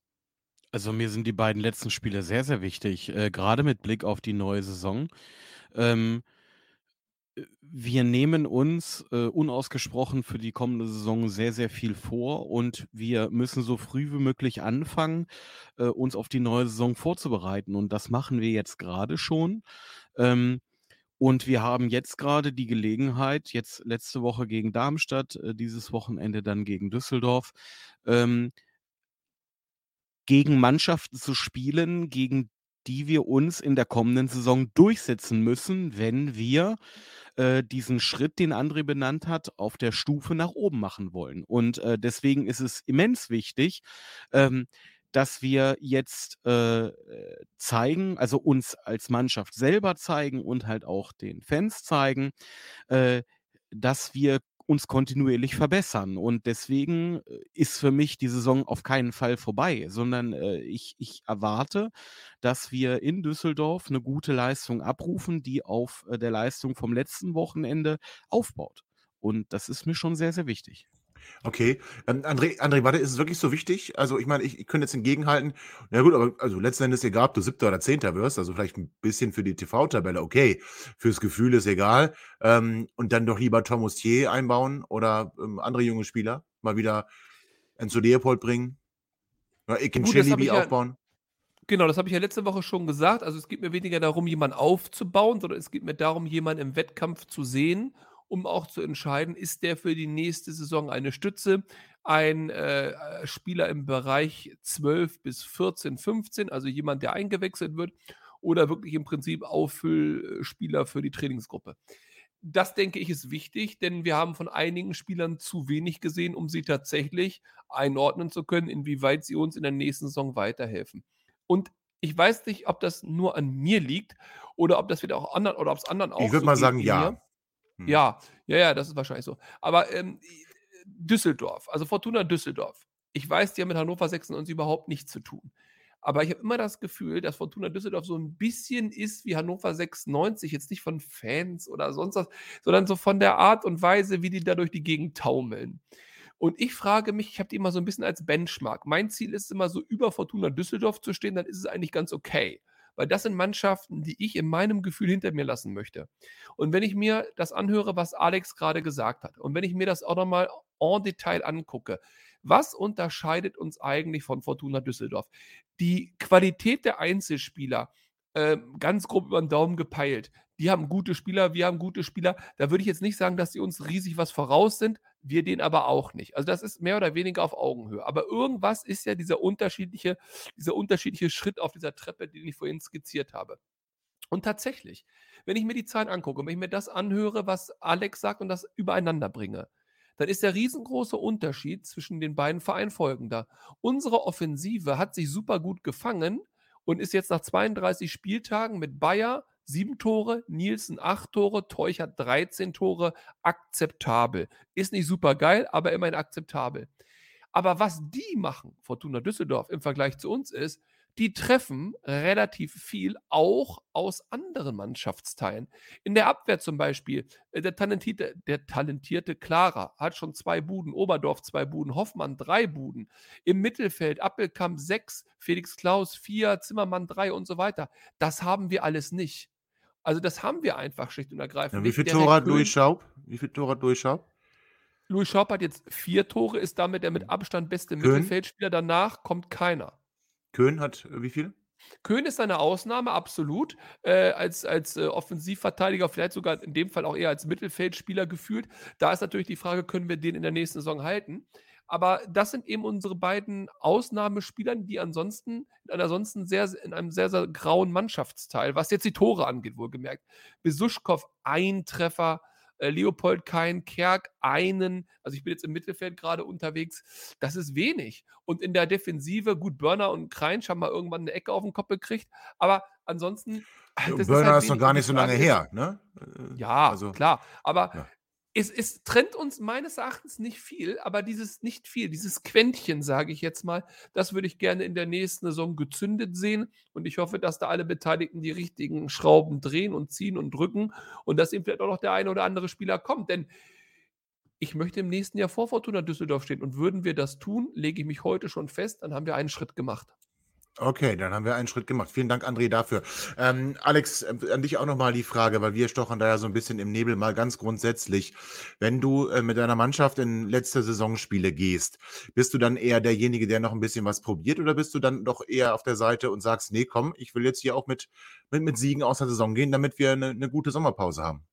[0.72, 4.20] Also mir sind die beiden letzten Spiele sehr, sehr wichtig, äh, gerade mit Blick auf
[4.20, 5.08] die neue Saison.
[5.74, 6.22] Ähm,
[7.62, 13.30] wir nehmen uns äh, unausgesprochen für die kommende Saison sehr, sehr viel vor und wir
[13.30, 15.28] müssen so früh wie möglich anfangen,
[15.78, 17.76] äh, uns auf die neue Saison vorzubereiten.
[17.76, 19.64] Und das machen wir jetzt gerade schon.
[20.18, 20.62] Ähm,
[21.18, 26.44] und wir haben jetzt gerade die Gelegenheit, jetzt letzte Woche gegen Darmstadt, äh, dieses Wochenende
[26.44, 27.52] dann gegen Düsseldorf,
[28.06, 28.52] ähm,
[30.26, 32.50] gegen Mannschaften zu spielen, gegen
[32.88, 36.76] die wir uns in der kommenden Saison durchsetzen müssen, wenn wir
[37.38, 41.44] äh, diesen Schritt, den André benannt hat, auf der Stufe nach oben machen wollen.
[41.44, 43.82] Und äh, deswegen ist es immens wichtig,
[44.32, 44.68] ähm,
[45.12, 46.92] dass wir jetzt äh,
[47.58, 52.32] zeigen, also uns als Mannschaft selber zeigen und halt auch den Fans zeigen,
[52.88, 53.24] äh,
[53.72, 56.18] dass wir uns kontinuierlich verbessern.
[56.18, 60.95] Und deswegen äh, ist für mich die Saison auf keinen Fall vorbei, sondern äh, ich,
[60.97, 61.91] ich erwarte,
[62.41, 67.34] dass wir in Düsseldorf eine gute Leistung abrufen, die auf äh, der Leistung vom letzten
[67.36, 67.97] Wochenende
[68.30, 68.82] aufbaut.
[69.20, 70.88] Und das ist mir schon sehr, sehr wichtig.
[71.44, 71.80] Okay.
[72.08, 73.98] Ähm, André, André, warte, ist es wirklich so wichtig?
[74.00, 75.54] Also, ich meine, ich, ich könnte jetzt entgegenhalten,
[75.90, 78.78] na gut, aber also letzten Endes egal, ob du Siebter oder Zehnter wirst, also vielleicht
[78.78, 80.62] ein bisschen für die TV-Tabelle, okay.
[80.98, 82.14] Fürs Gefühl ist egal.
[82.42, 87.08] Ähm, und dann doch lieber Tom Thier einbauen oder ähm, andere junge Spieler mal wieder
[87.76, 88.78] Enzo Leopold bringen.
[89.68, 90.06] Ja, Ekin
[90.52, 90.98] aufbauen.
[91.68, 93.24] Genau, das habe ich ja letzte Woche schon gesagt.
[93.24, 96.76] Also es geht mir weniger darum, jemanden aufzubauen, sondern es geht mir darum, jemanden im
[96.76, 97.96] Wettkampf zu sehen
[98.28, 101.64] um auch zu entscheiden, ist der für die nächste Saison eine Stütze,
[102.04, 107.92] ein äh, äh Spieler im Bereich 12 bis 14, 15, also jemand, der eingewechselt wird,
[108.42, 111.76] oder wirklich im Prinzip Auffüllspieler für die Trainingsgruppe.
[112.42, 116.48] Das denke ich ist wichtig, denn wir haben von einigen Spielern zu wenig gesehen, um
[116.48, 121.04] sie tatsächlich einordnen zu können, inwieweit sie uns in der nächsten Saison weiterhelfen.
[121.48, 121.72] Und
[122.02, 124.16] ich weiß nicht, ob das nur an mir liegt
[124.56, 126.22] oder ob das wieder auch anderen oder ob es anderen auch.
[126.22, 127.12] Ich würde so mal sagen, ja.
[127.12, 127.22] Mir.
[127.78, 127.88] Hm.
[127.88, 129.38] Ja, ja, ja, das ist wahrscheinlich so.
[129.62, 130.20] Aber ähm,
[130.86, 132.88] Düsseldorf, also Fortuna Düsseldorf.
[133.14, 135.52] Ich weiß, die haben mit Hannover 96 überhaupt nichts zu tun.
[136.02, 139.74] Aber ich habe immer das Gefühl, dass Fortuna Düsseldorf so ein bisschen ist wie Hannover
[139.74, 142.28] 96, jetzt nicht von Fans oder sonst was,
[142.62, 145.80] sondern so von der Art und Weise, wie die da durch die Gegend taumeln.
[146.38, 148.86] Und ich frage mich, ich habe die immer so ein bisschen als Benchmark.
[148.86, 152.14] Mein Ziel ist immer so über Fortuna Düsseldorf zu stehen, dann ist es eigentlich ganz
[152.14, 152.62] okay
[152.96, 156.08] weil das sind Mannschaften, die ich in meinem Gefühl hinter mir lassen möchte.
[156.56, 159.86] Und wenn ich mir das anhöre, was Alex gerade gesagt hat, und wenn ich mir
[159.86, 162.00] das auch nochmal en Detail angucke,
[162.43, 165.28] was unterscheidet uns eigentlich von Fortuna Düsseldorf?
[165.80, 167.89] Die Qualität der Einzelspieler,
[168.34, 172.36] äh, ganz grob über den Daumen gepeilt, die haben gute Spieler, wir haben gute Spieler.
[172.58, 175.62] Da würde ich jetzt nicht sagen, dass sie uns riesig was voraus sind, wir denen
[175.62, 176.36] aber auch nicht.
[176.38, 178.06] Also das ist mehr oder weniger auf Augenhöhe.
[178.06, 180.18] Aber irgendwas ist ja dieser unterschiedliche,
[180.56, 183.60] dieser unterschiedliche Schritt auf dieser Treppe, den ich vorhin skizziert habe.
[184.30, 185.06] Und tatsächlich,
[185.45, 188.41] wenn ich mir die Zahlen angucke und wenn ich mir das anhöre, was Alex sagt
[188.41, 189.68] und das übereinander bringe,
[190.18, 193.47] dann ist der riesengroße Unterschied zwischen den beiden Vereinen folgender.
[193.82, 196.41] Unsere Offensive hat sich super gut gefangen
[196.86, 202.74] und ist jetzt nach 32 Spieltagen mit Bayer sieben Tore, Nielsen acht Tore, Teuchert 13
[202.74, 204.47] Tore, akzeptabel.
[204.74, 206.88] Ist nicht super geil, aber immerhin akzeptabel.
[207.51, 210.82] Aber was die machen, Fortuna Düsseldorf, im Vergleich zu uns ist,
[211.18, 215.70] die treffen relativ viel auch aus anderen Mannschaftsteilen.
[216.03, 220.93] In der Abwehr zum Beispiel, äh, der talentierte, der talentierte Clara hat schon zwei Buden,
[220.93, 223.09] Oberdorf zwei Buden, Hoffmann drei Buden.
[223.45, 227.89] Im Mittelfeld Appelkamp sechs, Felix Klaus vier, Zimmermann drei und so weiter.
[228.20, 229.49] Das haben wir alles nicht.
[230.06, 231.82] Also das haben wir einfach schlicht und ergreifend.
[231.82, 233.03] Ja, wie viele Tore hat Louis Schaub?
[233.26, 234.32] Wie viele Tore hat Louis Schaub?
[235.08, 238.12] Louis Schaub hat jetzt vier Tore, ist damit der mit Abstand beste Köhn?
[238.12, 238.70] Mittelfeldspieler.
[238.70, 239.99] Danach kommt keiner.
[240.51, 241.53] Köhn hat äh, wie viel?
[242.03, 243.78] Köhn ist eine Ausnahme, absolut.
[244.03, 248.68] Äh, als als äh, Offensivverteidiger, vielleicht sogar in dem Fall auch eher als Mittelfeldspieler gefühlt.
[248.99, 251.47] Da ist natürlich die Frage, können wir den in der nächsten Saison halten?
[251.88, 257.30] Aber das sind eben unsere beiden Ausnahmespieler, die ansonsten in, ansonsten sehr, in einem sehr,
[257.30, 260.24] sehr grauen Mannschaftsteil, was jetzt die Tore angeht, wohlgemerkt.
[260.64, 262.42] Besuschkow ein Treffer,
[262.78, 265.08] äh, Leopold kein, Kerk einen.
[265.24, 267.36] Also ich bin jetzt im Mittelfeld gerade unterwegs.
[267.40, 268.26] Das ist wenig.
[268.46, 271.74] Und in der Defensive, gut, Börner und Kreinsch haben mal irgendwann eine Ecke auf den
[271.74, 272.28] Kopf gekriegt.
[272.58, 273.66] Aber ansonsten.
[273.96, 276.00] Das Börner ist, halt ist noch gar nicht so lange her, ne?
[276.58, 277.42] Ja, also, klar.
[277.64, 278.08] Aber ja
[278.58, 283.34] es, es trennt uns meines Erachtens nicht viel, aber dieses nicht viel, dieses Quäntchen, sage
[283.34, 283.84] ich jetzt mal,
[284.14, 286.72] das würde ich gerne in der nächsten Saison gezündet sehen.
[286.93, 290.93] Und ich hoffe, dass da alle Beteiligten die richtigen Schrauben drehen und ziehen und drücken
[291.26, 293.30] und dass eben vielleicht auch noch der eine oder andere Spieler kommt.
[293.30, 293.47] Denn
[294.60, 296.62] ich möchte im nächsten Jahr vor Fortuna Düsseldorf stehen.
[296.62, 299.49] Und würden wir das tun, lege ich mich heute schon fest, dann haben wir einen
[299.49, 300.16] Schritt gemacht.
[300.78, 302.10] Okay, dann haben wir einen Schritt gemacht.
[302.12, 303.02] Vielen Dank, André, dafür.
[303.38, 306.48] Ähm, Alex, äh, an dich auch nochmal die Frage, weil wir stochern da ja so
[306.48, 308.34] ein bisschen im Nebel mal ganz grundsätzlich.
[308.80, 311.98] Wenn du äh, mit deiner Mannschaft in letzte Saisonspiele gehst,
[312.34, 315.24] bist du dann eher derjenige, der noch ein bisschen was probiert oder bist du dann
[315.24, 318.10] doch eher auf der Seite und sagst, nee, komm, ich will jetzt hier auch mit,
[318.52, 321.46] mit, mit Siegen aus der Saison gehen, damit wir eine, eine gute Sommerpause haben?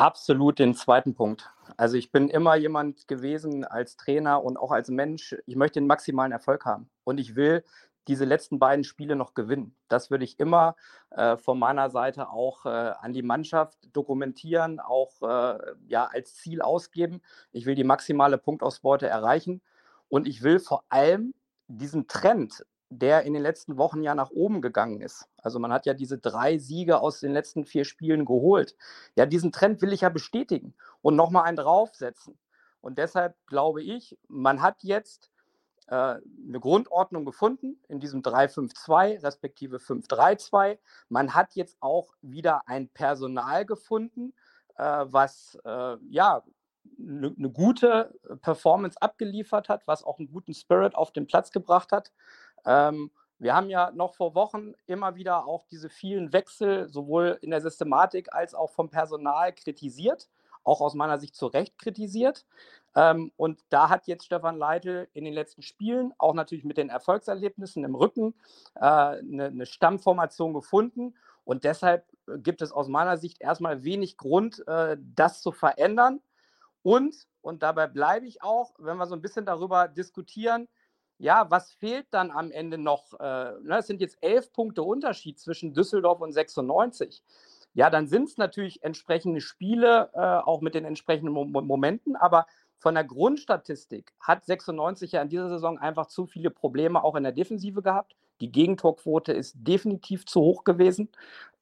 [0.00, 1.50] Absolut den zweiten Punkt.
[1.76, 5.86] Also ich bin immer jemand gewesen als Trainer und auch als Mensch, ich möchte den
[5.86, 7.62] maximalen Erfolg haben und ich will
[8.08, 9.76] diese letzten beiden Spiele noch gewinnen.
[9.88, 10.74] Das würde ich immer
[11.10, 16.62] äh, von meiner Seite auch äh, an die Mannschaft dokumentieren, auch äh, ja, als Ziel
[16.62, 17.20] ausgeben.
[17.52, 19.60] Ich will die maximale Punktausbeute erreichen
[20.08, 21.34] und ich will vor allem
[21.68, 25.28] diesen Trend der in den letzten Wochen ja nach oben gegangen ist.
[25.38, 28.76] Also man hat ja diese drei Siege aus den letzten vier Spielen geholt.
[29.14, 32.36] Ja, diesen Trend will ich ja bestätigen und nochmal einen draufsetzen.
[32.80, 35.30] Und deshalb glaube ich, man hat jetzt
[35.86, 40.78] äh, eine Grundordnung gefunden in diesem 3-5-2 respektive 5-3-2.
[41.08, 44.32] Man hat jetzt auch wieder ein Personal gefunden,
[44.76, 46.42] äh, was äh, ja
[46.98, 51.92] eine ne gute Performance abgeliefert hat, was auch einen guten Spirit auf den Platz gebracht
[51.92, 52.12] hat.
[52.64, 57.50] Ähm, wir haben ja noch vor Wochen immer wieder auch diese vielen Wechsel sowohl in
[57.50, 60.28] der Systematik als auch vom Personal kritisiert,
[60.62, 62.44] auch aus meiner Sicht zu Recht kritisiert.
[62.94, 66.90] Ähm, und da hat jetzt Stefan Leitl in den letzten Spielen, auch natürlich mit den
[66.90, 68.34] Erfolgserlebnissen im Rücken,
[68.74, 71.14] äh, eine, eine Stammformation gefunden.
[71.44, 72.04] Und deshalb
[72.38, 76.20] gibt es aus meiner Sicht erstmal wenig Grund, äh, das zu verändern.
[76.82, 80.68] Und, und dabei bleibe ich auch, wenn wir so ein bisschen darüber diskutieren,
[81.20, 83.12] ja, was fehlt dann am Ende noch?
[83.20, 87.22] Äh, ne, es sind jetzt elf Punkte Unterschied zwischen Düsseldorf und 96.
[87.74, 92.46] Ja, dann sind es natürlich entsprechende Spiele, äh, auch mit den entsprechenden Mo Momenten, aber
[92.78, 97.22] von der Grundstatistik hat 96 ja in dieser Saison einfach zu viele Probleme auch in
[97.22, 98.16] der Defensive gehabt.
[98.40, 101.10] Die Gegentorquote ist definitiv zu hoch gewesen,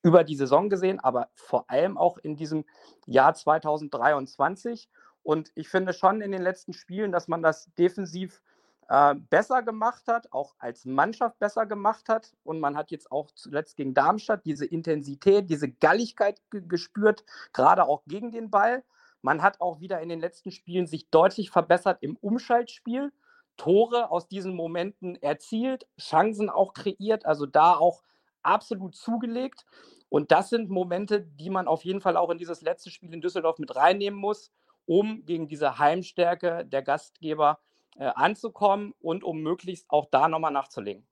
[0.03, 2.65] über die Saison gesehen, aber vor allem auch in diesem
[3.07, 4.89] Jahr 2023.
[5.25, 8.41] Und ich finde schon in den letzten Spielen, dass man das defensiv
[8.89, 12.33] äh, besser gemacht hat, auch als Mannschaft besser gemacht hat.
[12.43, 18.03] Und man hat jetzt auch zuletzt gegen Darmstadt diese Intensität, diese Galligkeit gespürt, gerade auch
[18.07, 18.83] gegen den Ball.
[19.21, 23.13] Man hat auch wieder in den letzten Spielen sich deutlich verbessert im Umschaltspiel.
[23.57, 28.03] Tore aus diesen Momenten erzielt, Chancen auch kreiert, also da auch
[28.43, 29.67] absolut zugelegt.
[30.09, 33.21] Und das sind Momente, die man auf jeden Fall auch in dieses letzte Spiel in
[33.21, 34.53] Düsseldorf mit reinnehmen muss,
[34.87, 37.59] um gegen diese Heimstärke der Gastgeber
[37.99, 41.07] äh, anzukommen und um möglichst auch da nochmal nachzulegen.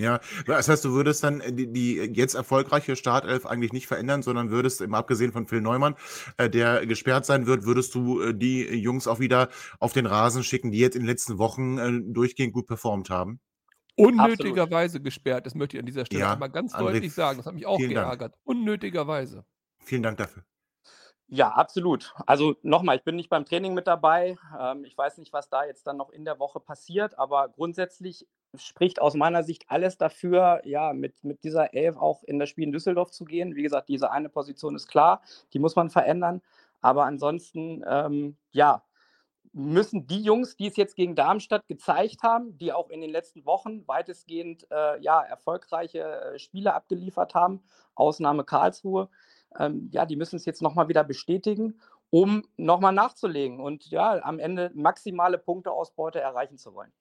[0.00, 4.22] Ja, das heißt, du würdest dann äh, die, die jetzt erfolgreiche Startelf eigentlich nicht verändern,
[4.22, 5.94] sondern würdest, im abgesehen von Phil Neumann,
[6.38, 10.42] äh, der gesperrt sein wird, würdest du äh, die Jungs auch wieder auf den Rasen
[10.42, 13.40] schicken, die jetzt in den letzten Wochen äh, durchgehend gut performt haben?
[13.96, 17.36] Unnötigerweise gesperrt, das möchte ich an dieser Stelle Ja, einmal ganz André, deutlich sagen.
[17.36, 18.06] Das hat mich auch vielen Dank.
[18.06, 18.34] geärgert.
[18.44, 19.44] Unnötigerweise.
[19.84, 20.44] Vielen Dank dafür.
[21.32, 22.12] Ja, absolut.
[22.26, 24.36] Also nochmal, ich bin nicht beim Training mit dabei.
[24.58, 28.26] Ähm, ich weiß nicht, was da jetzt dann noch in der Woche passiert, aber grundsätzlich
[28.56, 32.64] spricht aus meiner Sicht alles dafür, ja, mit, mit dieser Elf auch in das Spiel
[32.64, 33.54] in Düsseldorf zu gehen.
[33.54, 35.22] Wie gesagt, diese eine Position ist klar,
[35.52, 36.42] die muss man verändern.
[36.80, 38.82] Aber ansonsten, ähm, ja,
[39.52, 43.44] müssen die Jungs, die es jetzt gegen Darmstadt gezeigt haben, die auch in den letzten
[43.46, 46.00] Wochen weitestgehend äh, ja, erfolgreiche
[46.34, 47.62] äh, Spiele abgeliefert haben,
[47.94, 49.08] Ausnahme Karlsruhe,
[49.58, 51.80] ähm, ja, die müssen es jetzt nochmal wieder bestätigen,
[52.10, 56.92] um nochmal nachzulegen und ja, am Ende maximale Punkteausbeute erreichen zu wollen.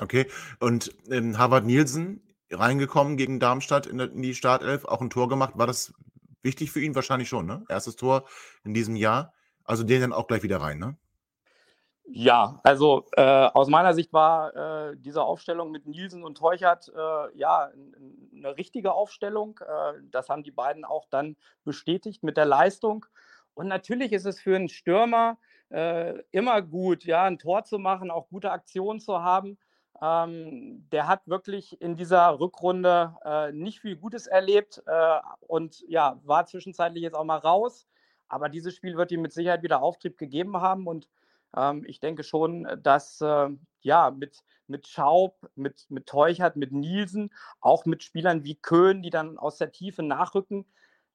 [0.00, 0.26] Okay.
[0.60, 5.28] Und ähm, Harvard Nielsen reingekommen gegen Darmstadt in, der, in die Startelf, auch ein Tor
[5.28, 5.56] gemacht.
[5.56, 5.92] War das
[6.42, 6.94] wichtig für ihn?
[6.94, 7.64] Wahrscheinlich schon, ne?
[7.68, 8.24] Erstes Tor
[8.64, 9.32] in diesem Jahr.
[9.64, 10.96] Also den dann auch gleich wieder rein, ne?
[12.08, 17.36] Ja, also äh, aus meiner Sicht war äh, diese Aufstellung mit Nielsen und Teuchert äh,
[17.36, 19.58] ja n- eine richtige Aufstellung.
[19.60, 23.06] Äh, das haben die beiden auch dann bestätigt mit der Leistung.
[23.54, 25.38] Und natürlich ist es für einen Stürmer
[25.70, 29.58] äh, immer gut, ja, ein Tor zu machen, auch gute Aktionen zu haben.
[30.02, 36.20] Ähm, der hat wirklich in dieser Rückrunde äh, nicht viel Gutes erlebt äh, und ja,
[36.24, 37.86] war zwischenzeitlich jetzt auch mal raus.
[38.28, 41.08] Aber dieses Spiel wird ihm mit Sicherheit wieder Auftrieb gegeben haben und
[41.56, 43.48] ähm, ich denke schon, dass äh,
[43.80, 49.10] ja mit, mit Schaub, mit, mit Teuchert, mit Nielsen, auch mit Spielern wie Köhn, die
[49.10, 50.66] dann aus der Tiefe nachrücken,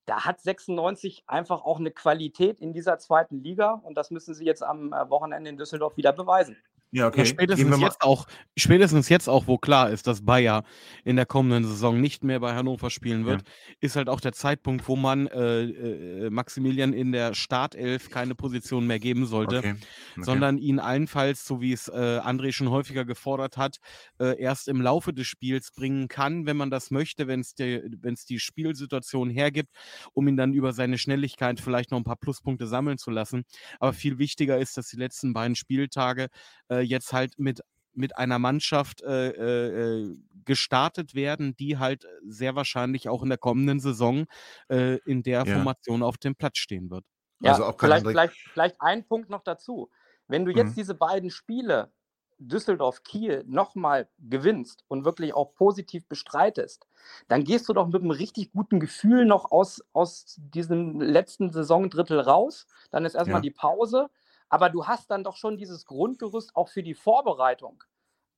[0.06, 4.46] da hat 96 einfach auch eine Qualität in dieser zweiten Liga und das müssen sie
[4.46, 6.58] jetzt am äh, Wochenende in Düsseldorf wieder beweisen.
[6.92, 7.20] Ja, Ja, okay.
[7.20, 8.28] Wir spätestens jetzt auch,
[8.58, 10.64] spätestens jetzt auch, wo klar ist, dass Bayer
[11.06, 13.44] in der kommenden Saison nicht mehr bei Hannover spielen wird,
[13.80, 18.88] ist halt auch der Zeitpunkt, wo man äh, äh, Maximilian in der Startelf keine Position
[18.88, 19.76] mehr geben sollte, Okay.
[20.18, 20.24] okay.
[20.24, 23.78] sondern ihn allenfalls, so wie es äh, André schon häufiger gefordert hat,
[24.20, 27.82] äh, erst im Laufe des Spiels bringen kann, wenn man das möchte, wenn es die,
[28.02, 29.70] wenn's die Spielsituation hergibt,
[30.14, 33.44] um ihn dann über seine Schnelligkeit vielleicht noch ein paar Pluspunkte sammeln zu lassen.
[33.80, 36.28] Aber viel wichtiger ist, dass die letzten beiden Spieltage
[36.70, 37.62] äh, jetzt halt mit
[37.94, 43.38] mit einer Mannschaft äh, äh, äh, gestartet werden, die halt sehr wahrscheinlich auch in der
[43.38, 44.28] kommenden Saison
[44.70, 45.72] äh, in der Ja.
[45.72, 47.04] Formation auf dem Platz stehen wird.
[47.40, 49.90] Ja, Also auch vielleicht, vielleicht, vielleicht ein Punkt noch dazu.
[50.28, 50.78] Wenn du jetzt Mhm.
[50.78, 51.92] diese beiden Spiele,
[52.38, 56.88] Düsseldorf, Kiel, nochmal gewinnst und wirklich auch positiv bestreitest,
[57.28, 62.20] dann gehst du doch mit einem richtig guten Gefühl noch aus, aus diesem letzten Saisondrittel
[62.20, 62.68] raus.
[62.92, 63.42] Dann ist erstmal Ja.
[63.42, 64.10] die Pause.
[64.52, 67.84] Aber du hast dann doch schon dieses Grundgerüst auch für die Vorbereitung,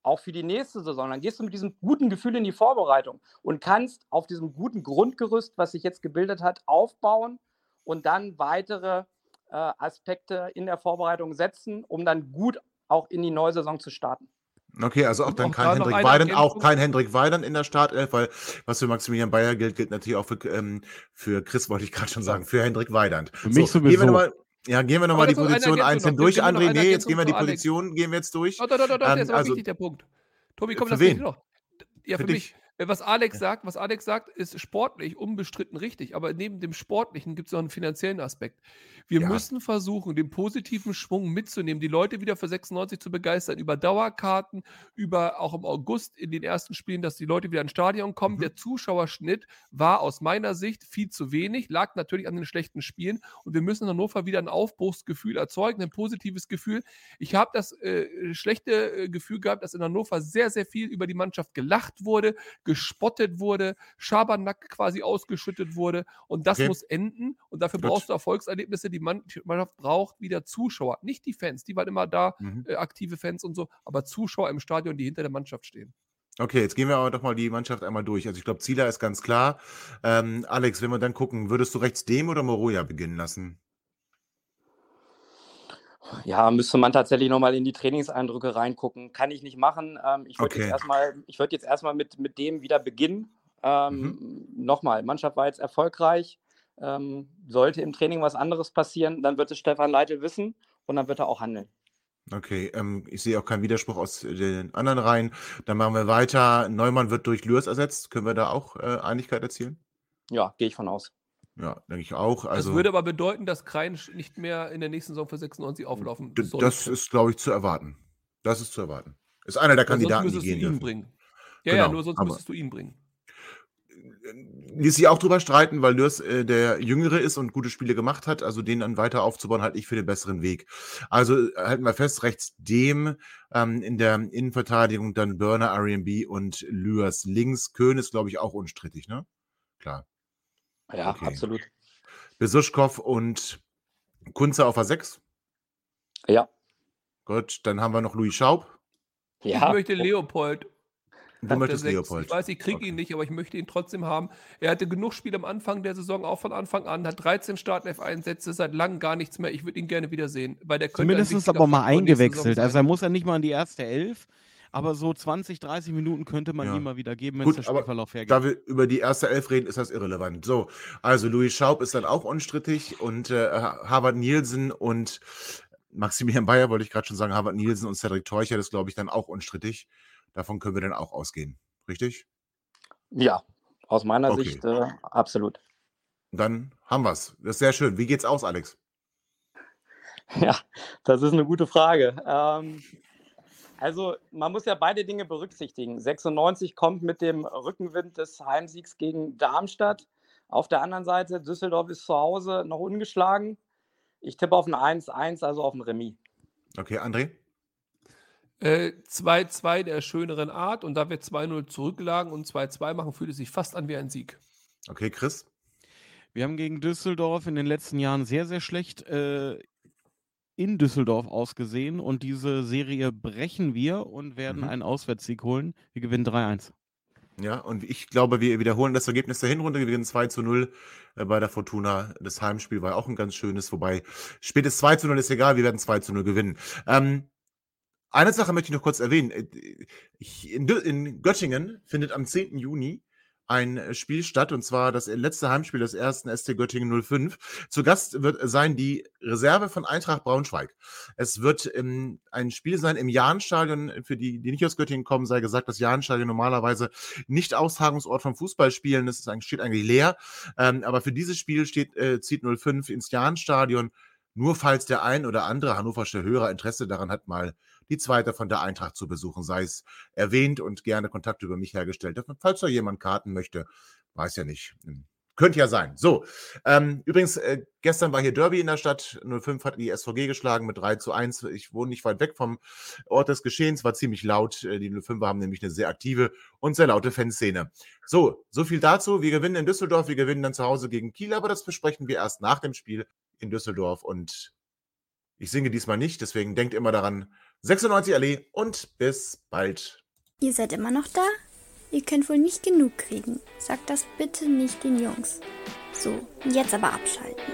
[0.03, 1.09] auch für die nächste Saison.
[1.09, 4.83] Dann gehst du mit diesem guten Gefühl in die Vorbereitung und kannst auf diesem guten
[4.83, 7.39] Grundgerüst, was sich jetzt gebildet hat, aufbauen
[7.83, 9.05] und dann weitere
[9.49, 12.59] äh, Aspekte in der Vorbereitung setzen, um dann gut
[12.89, 14.29] auch in die neue Saison zu starten.
[14.79, 17.63] Okay, also auch Und dann auch kein Hendrik Weidand, auch kein Hendrik Weidand in der
[17.63, 18.29] Startelf, weil
[18.67, 22.11] was für Maximilian Bayer gilt, gilt natürlich auch für, ähm, für Chris, wollte ich gerade
[22.11, 23.31] schon sagen, für Hendrik Weidand.
[23.35, 24.33] Für mich Gehen wir sowieso.
[24.67, 26.71] Ja, gehen wir nochmal die das Position einzeln durch, André.
[26.73, 27.33] Nee, jetzt gehen wir die.
[27.33, 28.57] Positionen, gehen wir jetzt durch.
[28.57, 30.05] Doch, doch, doch, doch, der Ähm, ist aber also- wichtig, der Punkt.
[30.55, 31.37] Tobi, komm, das geht noch.
[32.05, 32.55] Ja, Für mich.
[32.79, 37.35] Äh, Was Alex sagt, was Alex sagt, ist sportlich unbestritten richtig, aber neben dem Sportlichen
[37.35, 38.59] gibt es noch einen finanziellen Aspekt.
[39.07, 39.27] Wir Ja.
[39.27, 44.63] müssen versuchen, den positiven Schwung mitzunehmen, die Leute wieder für 96 zu begeistern, über Dauerkarten,
[44.95, 48.37] über auch im August in den ersten Spielen, dass die Leute wieder ins Stadion kommen.
[48.37, 48.39] Mhm.
[48.39, 53.19] Der Zuschauerschnitt war aus meiner Sicht viel zu wenig, lag natürlich an den schlechten Spielen
[53.43, 56.81] und wir müssen in Hannover wieder ein Aufbruchsgefühl erzeugen, ein positives Gefühl.
[57.19, 58.71] Ich habe das äh, schlechte
[59.03, 63.39] äh, Gefühl gehabt, dass in Hannover sehr, sehr viel über die Mannschaft gelacht wurde, gespottet
[63.39, 66.05] wurde, Schabernack quasi ausgeschüttet wurde.
[66.27, 66.67] Und das Okay.
[66.67, 67.37] muss enden.
[67.49, 67.89] Und dafür Gut.
[67.89, 68.89] brauchst du Erfolgserlebnisse.
[68.89, 70.97] Die Mann- die Mannschaft braucht wieder Zuschauer.
[71.01, 72.65] Nicht die Fans, die waren immer da, Mhm.
[72.67, 75.93] äh, aktive Fans und so, aber Zuschauer im Stadion, die hinter der Mannschaft stehen.
[76.39, 78.27] Okay, jetzt gehen wir aber doch mal die Mannschaft einmal durch.
[78.27, 79.59] Also ich glaube, Zieler ist ganz klar.
[80.01, 83.59] Ähm, Alex, wenn wir dann gucken, würdest du rechts dem oder Moroja beginnen lassen?
[86.25, 89.13] Ja, müsste man tatsächlich nochmal in die Trainingseindrücke reingucken.
[89.13, 89.99] Kann ich nicht machen.
[90.05, 90.63] Ähm, ich würde Okay.
[90.63, 93.33] jetzt erstmal, ich würde jetzt erstmal mit, mit dem wieder beginnen.
[93.63, 96.39] Ähm, Nochmal, Mannschaft war jetzt erfolgreich.
[96.81, 101.07] Ähm, sollte im Training was anderes passieren, dann wird es Stefan Leitl wissen und dann
[101.07, 101.69] wird er auch handeln.
[102.31, 105.33] Okay, ähm, ich sehe auch keinen Widerspruch aus den anderen Reihen.
[105.65, 106.69] Dann machen wir weiter.
[106.69, 108.11] Neumann wird durch Lürs ersetzt.
[108.11, 109.83] Können wir da auch äh, Einigkeit erzielen?
[110.31, 111.11] Ja, gehe ich von aus.
[111.55, 112.43] Ja, denke ich auch.
[112.45, 115.85] das Also würde aber bedeuten, dass Krein nicht mehr in der nächsten Saison für 96
[115.85, 116.65] auflaufen sollte.
[116.65, 117.95] das ist, glaube ich, zu erwarten.
[118.41, 119.15] Das ist zu erwarten.
[119.45, 120.79] Ist einer der Kandidaten, die müsstest du gehen ihn dürfen.
[120.79, 121.13] bringen.
[121.63, 122.95] Ja, ja, Genau, nur sonst aber- müsstest du ihn bringen.
[124.75, 128.25] ließ sich auch drüber streiten, weil Lörs äh, der Jüngere ist und gute Spiele gemacht
[128.27, 128.41] hat.
[128.41, 130.67] Also den dann weiter aufzubauen, halte ich für den besseren Weg.
[131.09, 133.15] Also äh, halten wir fest, rechts dem
[133.53, 137.73] ähm, in der Innenverteidigung dann Burner, R&B und Lüers links.
[137.73, 139.25] Köhn ist, glaube ich, auch unstrittig, ne?
[139.79, 140.07] Klar.
[140.91, 141.25] Ja, Okay.
[141.27, 141.61] absolut.
[142.39, 143.59] Besuschkow und
[144.33, 145.21] Kunze auf a 6.
[146.27, 146.49] Ja.
[147.25, 148.67] Gut, dann haben wir noch Louis Schaub.
[149.43, 149.67] Ja.
[149.67, 150.63] Ich möchte Leopold.
[151.41, 151.93] Du auf der möchtest Sechs.
[151.93, 152.25] Leopold.
[152.27, 152.87] Ich weiß, ich kriege Okay.
[152.87, 154.29] ihn nicht, aber ich möchte ihn trotzdem haben.
[154.61, 158.53] Er hatte genug Spiele am Anfang der Saison, auch von Anfang an, hat 13 Startelf-Einsätze,
[158.53, 159.51] seit langem gar nichts mehr.
[159.53, 162.59] Ich würde ihn gerne wiedersehen, weil der Zumindest aber mal eingewechselt.
[162.59, 164.25] Also er muss ja nicht mal in die erste Elf,
[164.73, 166.75] aber so 20, 30 Minuten könnte man Ja.
[166.75, 168.31] ihm mal wieder geben, wenn Gut, es der aber Spielverlauf hergibt.
[168.31, 170.43] Da wir über die erste Elf reden, ist das irrelevant.
[170.45, 170.69] So,
[171.01, 175.19] also Louis Schaub ist dann auch unstrittig und äh, Harvard Nielsen und
[175.91, 178.95] Maximilian Bayer, wollte ich gerade schon sagen, Harvard Nielsen und Cedric Teucher, das glaube ich
[178.95, 179.87] dann auch unstrittig.
[180.33, 181.59] Davon können wir dann auch ausgehen.
[181.87, 182.25] Richtig?
[183.11, 183.43] Ja,
[183.87, 184.43] aus meiner Okay.
[184.43, 185.59] Sicht äh, absolut.
[186.31, 187.35] Dann haben wir es.
[187.39, 187.97] Das ist sehr schön.
[187.99, 188.77] Wie geht's aus, Alex?
[190.35, 190.57] Ja,
[191.03, 192.15] das ist eine gute Frage.
[192.25, 192.81] Ähm,
[193.83, 195.99] also man muss ja beide Dinge berücksichtigen.
[195.99, 200.07] 96 kommt mit dem Rückenwind des Heimsiegs gegen Darmstadt.
[200.47, 203.57] Auf der anderen Seite, Düsseldorf ist zu Hause noch ungeschlagen.
[204.21, 206.13] Ich tippe auf ein 1-1, also auf ein Remis.
[206.77, 207.31] Okay, André?
[208.61, 213.35] Äh, 2-2 der schöneren Art und da wir 2-0 zurücklagen und 2-2 machen, fühlt es
[213.35, 214.39] sich fast an wie ein Sieg.
[214.87, 215.45] Okay, Chris?
[216.31, 219.59] Wir haben gegen Düsseldorf in den letzten Jahren sehr, sehr schlecht äh,
[220.55, 224.69] in Düsseldorf ausgesehen und diese Serie brechen wir und werden Mhm.
[224.69, 225.73] einen Auswärtssieg holen.
[225.93, 226.71] Wir gewinnen 3-1.
[227.41, 229.79] Ja, und ich glaube, wir wiederholen das Ergebnis der Hinrunde.
[229.79, 230.71] Wir gewinnen 2 zu 0
[231.15, 232.13] äh, bei der Fortuna.
[232.19, 234.03] Das Heimspiel war auch ein ganz schönes, wobei
[234.39, 236.57] spätes 2 zu 0 ist egal, wir werden 2 zu 0 gewinnen.
[236.85, 237.29] Ähm,
[238.11, 239.31] eine Sache möchte ich noch kurz erwähnen.
[239.31, 239.47] Äh,
[240.45, 242.57] In, in Göttingen findet am 10.
[242.59, 243.01] Juni
[243.47, 247.67] ein Spiel statt, und zwar das letzte Heimspiel des ersten ST Göttingen 05.
[247.69, 250.75] Zu Gast wird sein die Reserve von Eintracht Braunschweig.
[251.17, 253.91] Es wird ähm, ein Spiel sein im Jahnstadion.
[254.03, 256.89] Für die, die nicht aus Göttingen kommen, sei gesagt, das Jahnstadion normalerweise
[257.27, 259.05] nicht Austragungsort vom Fußballspielen.
[259.05, 260.17] Das ist steht eigentlich leer.
[260.57, 263.91] Ähm, aber für dieses Spiel steht, äh, zieht 05 ins Jahnstadion.
[264.35, 267.53] Nur falls der ein oder andere hannoversche Hörer Interesse daran hat, mal
[267.89, 271.73] die zweite von der Eintracht zu besuchen, sei es erwähnt und gerne Kontakt über mich
[271.73, 272.19] hergestellt.
[272.39, 273.65] Falls da jemand Karten möchte,
[274.15, 274.75] weiß ja nicht.
[274.83, 275.05] Hm,
[275.35, 275.93] Könnte ja sein.
[275.97, 276.25] So,
[276.63, 279.19] ähm, übrigens, äh, gestern war hier Derby in der Stadt.
[279.23, 281.43] 05 hat die SVG geschlagen mit 3 zu 1.
[281.45, 282.59] Ich wohne nicht weit weg vom
[283.07, 284.63] Ort des Geschehens, war ziemlich laut.
[284.63, 287.71] Äh, Die 05er haben nämlich eine sehr aktive und sehr laute Fanszene.
[288.05, 289.23] So, so viel dazu.
[289.23, 292.17] Wir gewinnen in Düsseldorf, wir gewinnen dann zu Hause gegen Kiel, aber das besprechen wir
[292.17, 293.07] erst nach dem Spiel
[293.39, 294.03] in Düsseldorf.
[294.03, 294.53] Und
[295.39, 297.33] ich singe diesmal nicht, deswegen denkt immer daran.
[297.65, 300.03] 96 Allee und bis bald.
[300.41, 301.25] Ihr seid immer noch da?
[301.91, 303.39] Ihr könnt wohl nicht genug kriegen.
[303.57, 305.39] Sagt das bitte nicht den Jungs.
[305.93, 307.53] So, jetzt aber abschalten.